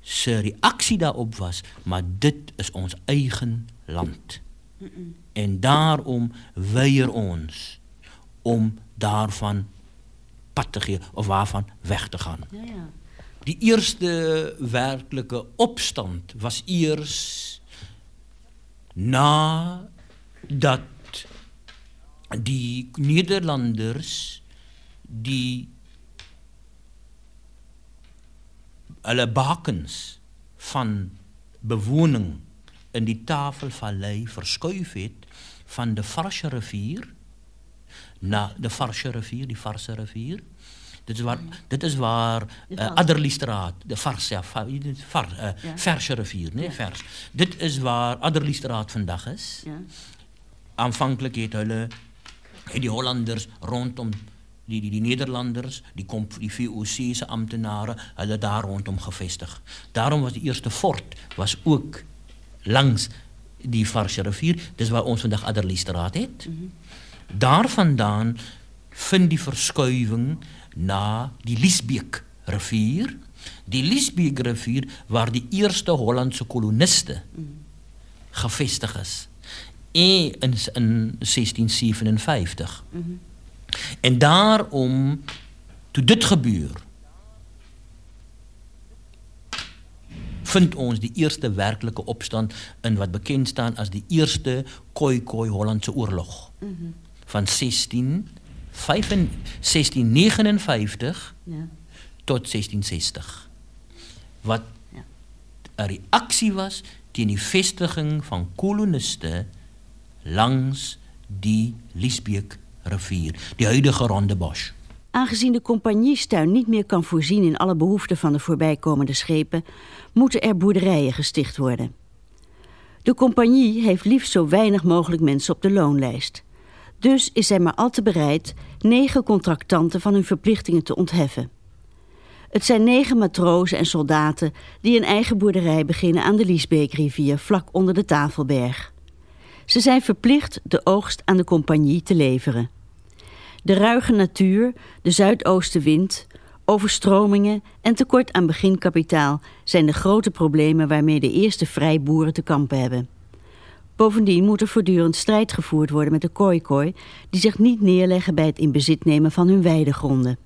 se 0.00 0.38
reaksie 0.38 0.98
daarop 0.98 1.34
was, 1.34 1.62
maar 1.82 2.02
dit 2.04 2.52
is 2.56 2.70
ons 2.70 2.94
eigen 3.04 3.68
land. 3.84 4.40
Mm 4.78 4.90
-mm. 4.94 5.14
En 5.40 5.60
daarom 5.60 6.32
weier 6.54 7.10
ons 7.10 7.80
om 8.42 8.78
daarvan 8.94 9.66
pad 10.52 10.72
te 10.72 10.80
gee 10.80 10.98
of 11.12 11.26
waarvan 11.26 11.68
weg 11.80 12.08
te 12.08 12.18
gaan. 12.18 12.40
Ja, 12.50 12.64
ja. 12.64 12.88
Die 13.40 13.56
eerste 13.58 14.54
werklike 14.58 15.46
opstand 15.56 16.34
was 16.36 16.62
eers 16.66 17.18
na 18.92 19.88
dat 20.48 21.24
die 22.38 22.90
Nederlanders 22.94 24.42
die 25.02 25.68
hulle 29.00 29.26
bakens 29.32 30.20
van 30.56 31.10
bewoning 31.60 32.40
in 32.90 33.04
die 33.04 33.24
Tafelvallei 33.24 34.26
verskuif 34.28 34.92
het 34.92 35.26
van 35.64 35.94
de 35.94 36.02
Varsche 36.02 36.48
rivier 36.48 37.08
na 38.18 38.52
de 38.56 38.70
Varsche 38.70 39.10
rivier, 39.10 39.46
die 39.46 39.58
Varse 39.58 39.94
rivier. 39.94 40.42
Dit 41.04 41.16
is 41.18 41.24
waar, 41.24 41.38
dit 41.68 41.82
is 41.82 41.94
waar 41.96 42.44
uh, 42.68 42.94
Adderliestraat, 42.94 43.74
de 43.86 43.96
Vars, 43.96 44.28
ja, 44.28 44.42
var, 44.42 44.68
uh, 44.68 45.50
ja. 45.62 45.76
Verse 45.76 46.14
rivier, 46.14 46.50
nee, 46.54 46.64
ja. 46.64 46.72
vers. 46.72 47.02
Dit 47.32 47.60
is 47.60 47.78
waar 47.78 48.16
Adderliestraat 48.16 48.90
vandaag 48.90 49.26
is. 49.26 49.62
Ja. 49.64 49.80
Aanvankelijk 50.74 51.36
het 51.36 51.52
hulle 51.52 51.88
die 52.72 52.90
Hollanders 52.90 53.48
rondom 53.60 54.10
die, 54.64 54.80
die, 54.80 54.90
die 54.90 55.00
Nederlanders, 55.00 55.82
die, 55.94 56.06
die 56.38 56.52
VOC'se 56.52 57.26
ambtenaren, 57.26 57.96
hadden 58.14 58.40
daar 58.40 58.62
rondom 58.62 58.98
gevestigd. 58.98 59.60
Daarom 59.92 60.20
was 60.20 60.32
de 60.32 60.40
eerste 60.40 60.70
fort 60.70 61.16
was 61.36 61.56
ook 61.62 62.02
langs 62.62 63.08
die 63.56 63.88
Varsche 63.88 64.22
rivier. 64.22 64.58
Dus 64.74 64.88
waar 64.88 65.04
ons 65.04 65.20
vandaag 65.20 65.44
Aderliestraat 65.44 66.14
heet. 66.14 66.46
Mm. 66.48 66.72
Daar 67.32 67.68
vandaan 67.68 68.38
vindt 68.90 69.28
die 69.28 69.40
verschuiving 69.40 70.38
naar 70.76 71.30
die 71.42 71.58
Liesbeek 71.58 72.24
rivier. 72.44 73.16
Die 73.64 73.82
Liesbeek 73.82 74.38
rivier 74.38 74.88
waar 75.06 75.32
die 75.32 75.46
eerste 75.50 75.90
Hollandse 75.90 76.44
kolonisten 76.44 77.22
mm 77.34 77.58
gevestigd 78.30 78.96
is 78.96 79.28
in, 79.90 80.34
in 80.72 81.16
1657. 81.18 82.84
Mm 82.90 83.02
-hmm. 83.02 83.20
En 84.00 84.18
daarom, 84.18 85.24
toen 85.90 86.04
dit 86.04 86.24
gebeurt, 86.24 86.82
vind 90.50 90.74
ons 90.74 90.98
die 91.00 91.12
eerste 91.14 91.52
werklike 91.54 92.04
opstand 92.04 92.54
in 92.86 92.96
wat 93.00 93.10
bekend 93.14 93.48
staan 93.48 93.76
as 93.76 93.90
die 93.90 94.04
eerste 94.08 94.64
Khoi-Khoi 94.92 95.48
Hollandse 95.48 95.94
oorlog. 95.94 96.50
Van 97.30 97.46
16 97.46 98.28
1659 98.80 101.34
Ja. 101.44 101.68
tot 102.24 102.48
1660. 102.48 103.48
Wat 104.40 104.62
Ja. 104.92 105.04
'n 105.84 105.86
reaksie 105.86 106.52
was 106.52 106.82
teen 107.10 107.26
die 107.26 107.40
vestiging 107.40 108.24
van 108.24 108.48
koloniste 108.54 109.46
langs 110.22 110.98
die 111.26 111.74
Liesbeek 111.92 112.58
rivier, 112.82 113.34
die 113.56 113.66
huidige 113.66 114.06
Rondebosch. 114.06 114.72
Aangezien 115.10 115.52
de 115.52 115.62
compagniestuin 115.62 116.52
niet 116.52 116.66
meer 116.66 116.84
kan 116.84 117.04
voorzien 117.04 117.42
in 117.42 117.56
alle 117.56 117.74
behoeften 117.74 118.16
van 118.16 118.32
de 118.32 118.38
voorbijkomende 118.38 119.12
schepen, 119.12 119.64
moeten 120.12 120.40
er 120.40 120.56
boerderijen 120.56 121.12
gesticht 121.12 121.56
worden. 121.56 121.94
De 123.02 123.14
compagnie 123.14 123.82
heeft 123.82 124.04
liefst 124.04 124.30
zo 124.30 124.48
weinig 124.48 124.84
mogelijk 124.84 125.22
mensen 125.22 125.54
op 125.54 125.62
de 125.62 125.70
loonlijst. 125.70 126.44
Dus 126.98 127.30
is 127.32 127.46
zij 127.46 127.60
maar 127.60 127.74
al 127.74 127.90
te 127.90 128.02
bereid 128.02 128.54
negen 128.78 129.22
contractanten 129.22 130.00
van 130.00 130.12
hun 130.12 130.24
verplichtingen 130.24 130.82
te 130.82 130.94
ontheffen. 130.94 131.50
Het 132.50 132.64
zijn 132.64 132.84
negen 132.84 133.18
matrozen 133.18 133.78
en 133.78 133.86
soldaten 133.86 134.52
die 134.80 134.96
een 134.96 135.04
eigen 135.04 135.38
boerderij 135.38 135.84
beginnen 135.84 136.22
aan 136.22 136.36
de 136.36 136.44
Liesbeekrivier 136.44 137.38
vlak 137.38 137.68
onder 137.72 137.94
de 137.94 138.04
Tafelberg. 138.04 138.92
Ze 139.64 139.80
zijn 139.80 140.02
verplicht 140.02 140.60
de 140.62 140.80
oogst 140.84 141.22
aan 141.24 141.36
de 141.36 141.44
compagnie 141.44 142.02
te 142.02 142.14
leveren. 142.14 142.70
De 143.62 143.74
ruige 143.74 144.12
natuur, 144.12 144.72
de 145.02 145.10
zuidoostenwind, 145.10 146.26
overstromingen 146.64 147.62
en 147.80 147.94
tekort 147.94 148.32
aan 148.32 148.46
beginkapitaal 148.46 149.40
zijn 149.64 149.86
de 149.86 149.92
grote 149.92 150.30
problemen 150.30 150.88
waarmee 150.88 151.20
de 151.20 151.32
eerste 151.32 151.66
vrijboeren 151.66 152.32
te 152.32 152.42
kampen 152.42 152.80
hebben. 152.80 153.08
Bovendien 153.96 154.44
moet 154.44 154.60
er 154.60 154.68
voortdurend 154.68 155.16
strijd 155.16 155.52
gevoerd 155.52 155.90
worden 155.90 156.12
met 156.12 156.20
de 156.20 156.28
kooikoi, 156.28 156.94
die 157.30 157.40
zich 157.40 157.58
niet 157.58 157.80
neerleggen 157.80 158.34
bij 158.34 158.46
het 158.46 158.58
in 158.58 158.72
bezit 158.72 159.04
nemen 159.04 159.32
van 159.32 159.48
hun 159.48 159.62
weidegronden. 159.62 160.38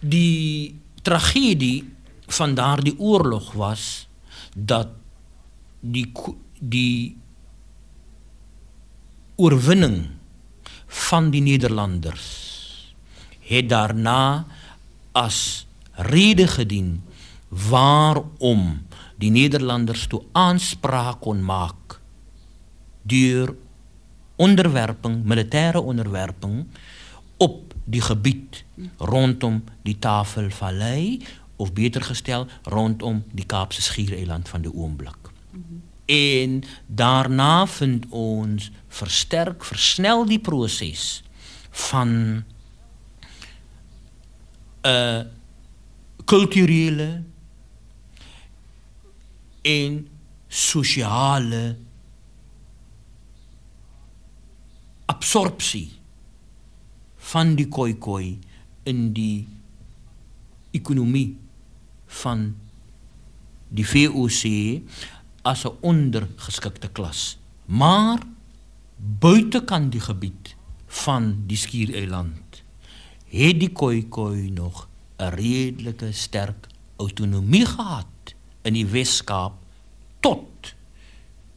Die 0.00 0.80
tragedie 1.02 1.92
van 2.26 2.54
daardie 2.54 2.98
oorlog 2.98 3.52
was 3.52 4.08
dat 4.56 4.88
die, 5.80 6.12
die 6.60 7.16
oorwinning 9.36 10.06
van 10.90 11.30
die 11.30 11.42
Nederlanders 11.42 12.26
het 13.46 13.68
daarna 13.70 14.46
as 15.14 15.66
rede 16.10 16.46
gedien 16.50 17.02
waarom 17.48 18.82
die 19.20 19.30
Nederlanders 19.30 20.06
toe 20.06 20.22
aanspraak 20.32 21.20
kon 21.20 21.42
maak 21.44 22.00
deur 23.02 23.54
onderwerping, 24.36 25.24
militaire 25.24 25.80
onderwerping 25.80 26.66
op 27.36 27.74
die 27.84 28.00
gebied 28.00 28.64
rondom 28.98 29.62
die 29.82 29.98
Tafelvallei 29.98 31.20
of 31.56 31.72
beter 31.72 32.02
gestel 32.02 32.46
rondom 32.62 33.24
die 33.32 33.46
Kaapse 33.46 33.82
Schiereiland 33.82 34.48
van 34.48 34.62
de 34.62 34.72
Oomblik. 34.72 35.18
En 36.10 36.62
daarna 36.86 37.66
vind 37.70 38.06
ons 38.10 38.70
versterk, 38.88 39.64
versnel 39.64 40.24
die 40.26 40.40
proses 40.42 41.22
van 41.86 42.44
'n 44.82 45.30
kulturele 46.24 47.22
en 49.62 50.08
sosiale 50.48 51.76
absorpsie 55.06 55.92
van 57.30 57.54
die 57.54 57.68
koi-koi 57.68 58.38
in 58.82 59.12
die 59.12 59.46
ekonomie 60.70 61.36
van 62.06 62.56
die 63.68 63.86
VOC 63.86 64.42
as 65.42 65.64
'n 65.64 65.76
ondergeskikte 65.80 66.88
klas. 66.88 67.38
Maar 67.64 68.18
buitekant 68.96 69.92
die 69.92 70.00
gebied 70.00 70.56
van 70.86 71.42
die 71.46 71.56
Skiereiland 71.56 72.62
het 73.30 73.60
die 73.60 73.72
koi-koi 73.72 74.50
nog 74.50 74.88
'n 75.18 75.34
redelike 75.34 76.12
sterk 76.12 76.66
autonomie 76.96 77.66
gehad 77.66 78.34
in 78.62 78.72
die 78.72 78.86
Wes-Kaap 78.86 79.52
tot 80.20 80.74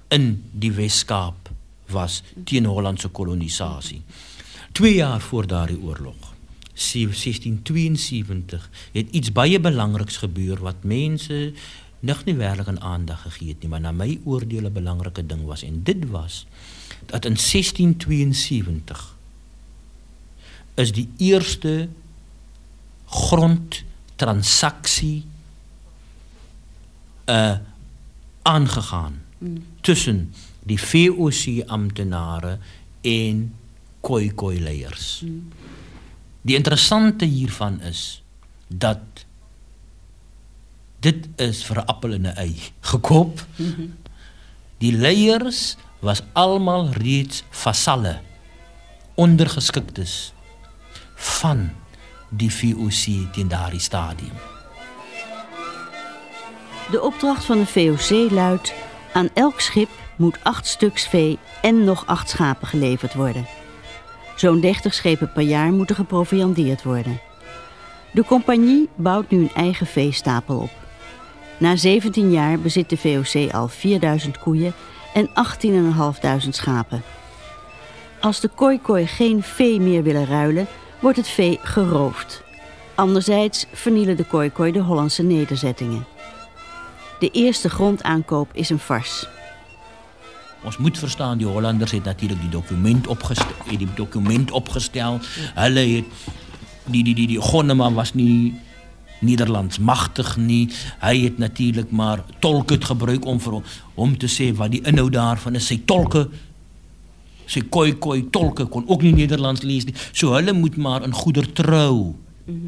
in 0.07 0.49
die 0.53 0.71
Wes-Kaap 0.71 1.49
was 1.89 2.23
teen 2.43 2.65
Hollandse 2.65 3.07
kolonisasie. 3.07 4.01
2 4.71 4.95
jaar 4.95 5.21
voor 5.21 5.47
daardie 5.47 5.81
oorlog, 5.81 6.33
1672, 6.73 8.69
het 8.91 9.07
iets 9.11 9.31
baie 9.31 9.59
belangriks 9.59 10.17
gebeur 10.17 10.61
wat 10.61 10.83
mense 10.83 11.53
nog 11.99 12.23
nie 12.23 12.35
werklik 12.35 12.67
aan 12.67 12.81
aandag 12.81 13.21
gegee 13.21 13.47
het 13.47 13.59
nie, 13.59 13.69
maar 13.69 13.81
na 13.81 13.91
my 13.91 14.19
oordeel 14.23 14.67
'n 14.67 14.73
belangrike 14.73 15.25
ding 15.25 15.45
was 15.45 15.63
en 15.63 15.83
dit 15.83 16.09
was 16.09 16.45
dat 17.05 17.25
in 17.25 17.37
1672 17.37 19.15
is 20.75 20.91
die 20.91 21.09
eerste 21.17 21.89
grondtransaksie 23.05 25.25
uh 27.25 27.57
aangegaan 28.41 29.21
tussen 29.81 30.33
die 30.69 30.79
VOC 30.79 31.65
amptenare 31.67 32.57
en 33.01 33.47
koi 34.05 34.29
koi 34.37 34.59
leiers. 34.61 35.23
Die 36.41 36.55
interessante 36.55 37.25
hiervan 37.25 37.81
is 37.81 38.21
dat 38.67 39.25
dit 40.99 41.27
is 41.35 41.63
'n 41.69 41.85
appel 41.85 42.13
en 42.13 42.35
ei 42.35 42.55
gekoop. 42.79 43.45
Die 44.77 44.93
leiers 44.93 45.75
was 45.99 46.21
almal 46.33 46.89
reeds 46.89 47.43
vasalle, 47.49 48.19
ondergeskiktes 49.15 50.33
van 51.15 51.69
die 52.29 52.51
VOC 52.51 53.33
teen 53.33 53.47
daardie 53.47 53.79
stadium. 53.79 54.37
De 56.91 57.01
opdracht 57.01 57.45
van 57.45 57.57
de 57.59 57.65
VOC 57.65 58.31
luidt: 58.31 58.73
aan 59.13 59.29
elk 59.33 59.59
schip 59.59 59.89
moet 60.15 60.37
acht 60.43 60.67
stuks 60.67 61.07
vee 61.07 61.37
en 61.61 61.83
nog 61.83 62.05
acht 62.05 62.29
schapen 62.29 62.67
geleverd 62.67 63.13
worden. 63.13 63.47
Zo'n 64.35 64.59
30 64.59 64.93
schepen 64.93 65.31
per 65.31 65.43
jaar 65.43 65.71
moeten 65.71 65.95
geproviandeerd 65.95 66.83
worden. 66.83 67.19
De 68.11 68.23
compagnie 68.23 68.89
bouwt 68.95 69.29
nu 69.29 69.39
een 69.39 69.53
eigen 69.53 69.85
veestapel 69.85 70.57
op. 70.57 70.69
Na 71.57 71.75
17 71.75 72.31
jaar 72.31 72.59
bezit 72.59 72.89
de 72.89 72.97
VOC 72.97 73.51
al 73.53 73.67
4000 73.67 74.39
koeien 74.39 74.73
en 75.13 75.29
18.500 76.43 76.49
schapen. 76.49 77.03
Als 78.19 78.39
de 78.39 78.47
koi-koi 78.47 79.07
geen 79.07 79.43
vee 79.43 79.79
meer 79.79 80.03
willen 80.03 80.25
ruilen, 80.25 80.67
wordt 80.99 81.17
het 81.17 81.27
vee 81.27 81.59
geroofd. 81.63 82.43
Anderzijds 82.95 83.65
vernielen 83.73 84.17
de 84.17 84.25
koi-koi 84.25 84.71
de 84.71 84.79
Hollandse 84.79 85.23
nederzettingen. 85.23 86.05
De 87.19 87.29
eerste 87.31 87.69
grondaankoop 87.69 88.49
is 88.53 88.69
een 88.69 88.79
fars. 88.79 89.27
Ons 90.63 90.77
moet 90.77 90.97
verstaan 90.97 91.37
die 91.37 91.47
Hollanders 91.47 91.91
het 91.91 92.03
natuurlik 92.03 92.41
die 92.41 92.49
dokument 92.49 93.07
opgestel, 93.07 93.77
die 93.77 93.87
dokument 93.95 94.51
opgestel. 94.51 95.19
Hulle 95.55 95.79
het 95.79 96.05
die 96.85 97.03
die 97.03 97.15
die 97.15 97.27
die 97.27 97.41
Gonnema 97.41 97.91
was 97.91 98.13
nie 98.13 98.55
Nederlands 99.19 99.79
magtig 99.79 100.37
nie. 100.37 100.69
Hy 100.99 101.15
het 101.23 101.37
natuurlik 101.37 101.91
maar 101.91 102.23
tolke 102.39 102.79
gebruik 102.81 103.25
om 103.25 103.39
hom 103.95 104.17
te 104.17 104.27
sê 104.27 104.53
wat 104.55 104.71
die 104.71 104.83
inhoud 104.87 105.13
daarvan 105.13 105.55
is. 105.55 105.67
Sy 105.67 105.81
tolke 105.85 106.29
Sy 107.49 107.63
koi-koi 107.65 108.27
tolke 108.29 108.67
kon 108.69 108.85
ook 108.85 109.01
nie 109.01 109.13
Nederlands 109.13 109.63
nie. 109.65 109.95
So 110.11 110.35
hulle 110.37 110.53
moet 110.53 110.77
maar 110.77 111.03
in 111.03 111.13
goeder 111.13 111.47
trou 111.53 112.15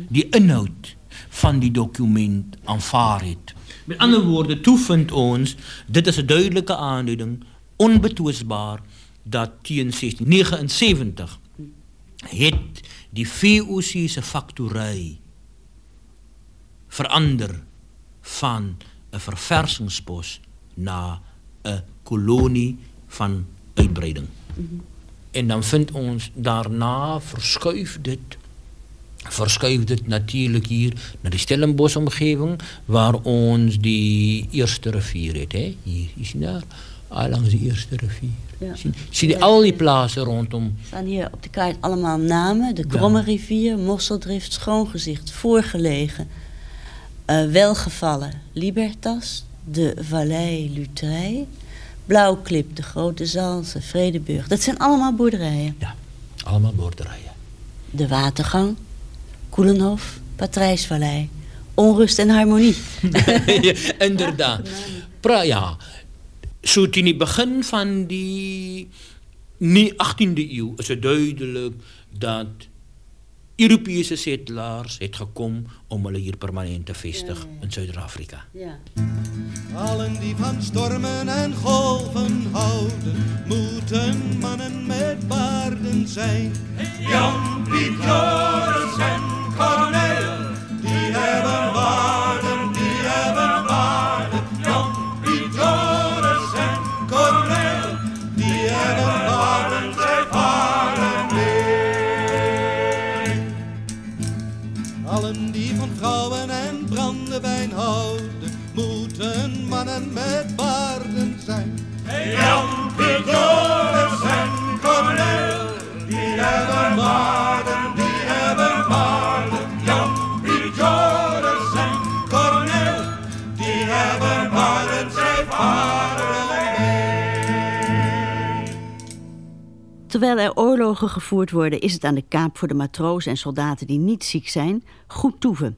die 0.10 0.26
inhoud 0.30 0.96
van 1.30 1.60
die 1.60 1.72
dokument 1.72 2.58
aanvaar 2.66 3.22
het. 3.22 3.54
Met 3.86 3.98
ander 3.98 4.22
woorde, 4.22 4.62
toe 4.62 4.78
vind 4.80 5.12
ons 5.12 5.56
dit 5.88 6.08
is 6.08 6.18
'n 6.18 6.26
duidelike 6.26 6.76
aanduiding 6.76 7.44
onbetwisbaar 7.76 8.82
dat 9.24 9.52
teen 9.62 9.92
1679 9.92 11.40
het 12.30 12.82
die 13.10 13.30
VOC 13.30 14.10
se 14.10 14.22
faktory 14.22 15.20
verander 16.88 17.64
van 18.22 18.78
'n 19.12 19.20
verversingspos 19.20 20.40
na 20.74 21.22
'n 21.64 21.84
kolonie 22.04 22.78
van 23.08 23.46
uitbreiding. 23.74 24.28
Mm 24.56 24.68
-hmm. 24.70 24.82
En 25.32 25.48
dan 25.48 25.64
vind 25.64 25.92
ons 25.92 26.32
daarna 26.34 27.22
verskuif 27.22 27.98
dit 28.02 28.38
verskuif 29.30 29.84
dit 29.84 30.08
natuurlik 30.08 30.68
hier 30.68 30.94
na 31.22 31.30
die 31.30 31.40
Stellenbosch 31.40 31.96
omgewing 31.96 32.60
waar 32.86 33.14
ons 33.24 33.80
die 33.80 34.48
eerste 34.52 34.92
rivier 34.92 35.36
het 35.40 35.52
hè 35.52 35.76
hier 35.84 36.10
is 36.20 36.34
nou 36.34 36.62
al 37.08 37.30
langs 37.30 37.50
die 37.50 37.62
eerste 37.70 37.96
rivier 37.96 38.30
ja. 38.60 38.76
sien 38.76 38.96
sien 39.10 39.34
die 39.34 39.44
al 39.44 39.62
die 39.62 39.74
plase 39.74 40.20
rondom 40.20 40.74
staan 40.88 41.06
hier 41.06 41.30
op 41.32 41.44
de 41.44 41.50
kaart 41.50 41.78
allemaal 41.80 42.18
namen 42.18 42.76
de 42.76 42.86
Kromme 42.86 43.22
rivier 43.22 43.78
Mosseldrift 43.78 44.54
Schoongezicht 44.54 45.32
voorgelegen 45.32 46.28
uh, 47.28 47.46
Welgevallen 47.46 48.34
Libertas 48.54 49.44
de 49.64 49.94
Vallei 50.00 50.74
Lutrij 50.74 51.48
Blauwklip, 52.12 52.76
de 52.76 52.84
Grote 52.84 53.26
Zalse, 53.26 53.82
Vredeburg. 53.82 54.48
Dat 54.48 54.62
zijn 54.62 54.78
allemaal 54.78 55.14
boerderijen. 55.14 55.76
Ja, 55.80 55.96
allemaal 56.44 56.74
boerderijen. 56.74 57.32
De 57.90 58.08
Watergang, 58.08 58.76
Koelenhof, 59.52 60.20
Patrijsvallei. 60.36 61.30
Onrust 61.74 62.20
en 62.20 62.30
harmonie. 62.30 62.76
ja, 63.68 63.74
inderdaad. 64.00 64.70
Pra, 65.20 65.44
ja. 65.44 65.78
Zo 66.62 66.88
in 66.92 67.06
het 67.06 67.18
begin 67.18 67.64
van 67.64 68.06
die 68.06 68.88
18e 69.94 70.34
eeuw 70.34 70.74
is 70.78 70.88
het 70.88 71.02
duidelijk 71.02 71.74
dat 72.18 72.48
Europese 73.56 74.16
settlers 74.16 74.98
het 74.98 75.16
gekom 75.16 75.66
om 75.88 76.06
hulle 76.06 76.18
hier 76.18 76.38
permanent 76.38 76.86
te 76.86 76.94
vestig 76.94 77.38
ja, 77.38 77.50
ja. 77.50 77.62
in 77.62 77.72
Suid-Afrika. 77.72 78.46
Ja. 78.52 78.80
Allen 79.76 80.20
die 80.20 80.36
van 80.36 80.62
stormen 80.62 81.28
en 81.28 81.54
golven 81.54 82.46
houden, 82.52 83.44
moeten 83.46 84.38
mannen 84.40 84.86
met 84.86 85.28
baarden 85.28 86.08
zijn. 86.08 86.52
Jan, 87.00 87.64
Piet, 87.64 88.04
Joris 88.04 88.98
en 88.98 89.41
Cornel, 89.58 90.54
die 90.82 91.12
hebben 91.14 91.74
baarden, 91.74 92.31
Terwijl 130.22 130.50
er 130.50 130.56
oorlogen 130.56 131.10
gevoerd 131.10 131.52
worden, 131.52 131.80
is 131.80 131.94
het 131.94 132.04
aan 132.04 132.16
de 132.16 132.24
kaap 132.28 132.58
voor 132.58 132.68
de 132.68 132.74
matrozen 132.74 133.32
en 133.32 133.38
soldaten 133.38 133.88
die 133.88 134.00
niet 134.00 134.24
ziek 134.24 134.50
zijn 134.50 134.84
goed 135.08 135.40
toeven. 135.40 135.78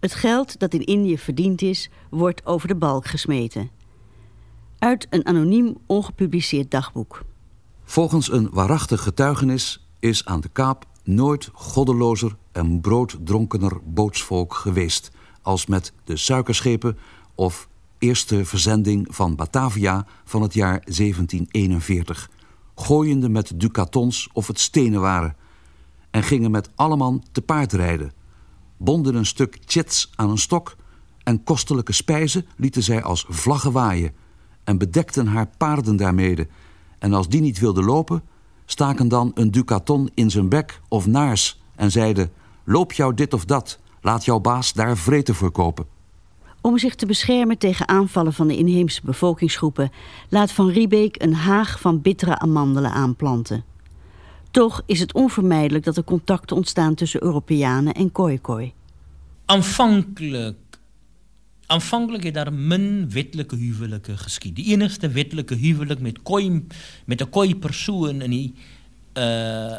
Het 0.00 0.14
geld 0.14 0.58
dat 0.58 0.74
in 0.74 0.84
Indië 0.84 1.18
verdiend 1.18 1.62
is, 1.62 1.90
wordt 2.08 2.46
over 2.46 2.68
de 2.68 2.74
balk 2.74 3.06
gesmeten. 3.06 3.70
Uit 4.78 5.06
een 5.10 5.26
anoniem 5.26 5.76
ongepubliceerd 5.86 6.70
dagboek. 6.70 7.24
Volgens 7.84 8.32
een 8.32 8.48
waarachtig 8.52 9.02
getuigenis 9.02 9.86
is 9.98 10.24
aan 10.24 10.40
de 10.40 10.48
Kaap 10.48 10.84
nooit 11.04 11.50
goddelozer 11.52 12.36
en 12.52 12.80
brooddronkener 12.80 13.78
bootsvolk 13.84 14.54
geweest 14.54 15.10
als 15.42 15.66
met 15.66 15.92
de 16.04 16.16
suikerschepen 16.16 16.98
of 17.34 17.68
eerste 17.98 18.44
verzending 18.44 19.06
van 19.10 19.36
Batavia 19.36 20.06
van 20.24 20.42
het 20.42 20.54
jaar 20.54 20.80
1741, 20.84 22.30
gooiende 22.80 23.28
met 23.28 23.52
ducatons 23.60 24.28
of 24.32 24.46
het 24.46 24.60
stenen 24.60 25.00
waren, 25.00 25.36
en 26.10 26.22
gingen 26.22 26.50
met 26.50 26.70
alleman 26.74 27.22
te 27.32 27.42
paard 27.42 27.72
rijden, 27.72 28.12
bonden 28.76 29.14
een 29.14 29.26
stuk 29.26 29.58
chets 29.64 30.10
aan 30.14 30.30
een 30.30 30.38
stok 30.38 30.76
en 31.22 31.44
kostelijke 31.44 31.92
spijzen 31.92 32.46
lieten 32.56 32.82
zij 32.82 33.02
als 33.02 33.24
vlaggen 33.28 33.72
waaien 33.72 34.14
en 34.64 34.78
bedekten 34.78 35.26
haar 35.26 35.50
paarden 35.58 35.96
daarmede. 35.96 36.48
En 36.98 37.12
als 37.12 37.28
die 37.28 37.40
niet 37.40 37.58
wilde 37.58 37.82
lopen, 37.82 38.22
staken 38.64 39.08
dan 39.08 39.30
een 39.34 39.50
ducaton 39.50 40.10
in 40.14 40.30
zijn 40.30 40.48
bek 40.48 40.80
of 40.88 41.06
naars 41.06 41.62
en 41.74 41.90
zeiden: 41.90 42.30
Loop 42.64 42.92
jou 42.92 43.14
dit 43.14 43.34
of 43.34 43.44
dat, 43.44 43.78
laat 44.00 44.24
jouw 44.24 44.40
baas 44.40 44.72
daar 44.72 44.96
vreten 44.96 45.34
voor 45.34 45.50
kopen. 45.50 45.86
Om 46.60 46.78
zich 46.78 46.94
te 46.94 47.06
beschermen 47.06 47.58
tegen 47.58 47.88
aanvallen 47.88 48.32
van 48.32 48.48
de 48.48 48.56
inheemse 48.56 49.00
bevolkingsgroepen, 49.04 49.90
laat 50.28 50.52
Van 50.52 50.70
Riebeek 50.70 51.22
een 51.22 51.34
haag 51.34 51.80
van 51.80 52.02
bittere 52.02 52.38
amandelen 52.38 52.92
aanplanten. 52.92 53.64
Toch 54.50 54.82
is 54.86 55.00
het 55.00 55.14
onvermijdelijk 55.14 55.84
dat 55.84 55.96
er 55.96 56.04
contacten 56.04 56.56
ontstaan 56.56 56.94
tussen 56.94 57.22
Europeanen 57.22 57.94
en 57.94 58.12
Khoikhoi. 58.12 58.72
Aanvankelijk 59.44 60.56
Aanvankelijk 61.70 62.24
het 62.24 62.34
daar 62.34 62.52
min 62.52 63.10
wettelijke 63.10 63.56
huwelijke 63.56 64.16
geskied. 64.16 64.56
Die 64.56 64.66
enigste 64.66 65.08
wettelijke 65.08 65.54
huwelijk 65.54 66.00
met 66.00 66.22
kooi 66.22 66.66
met 67.06 67.20
'n 67.22 67.30
kooi 67.30 67.56
persoon 67.56 68.22
in 68.22 68.30
die 68.30 68.54
uh 69.14 69.78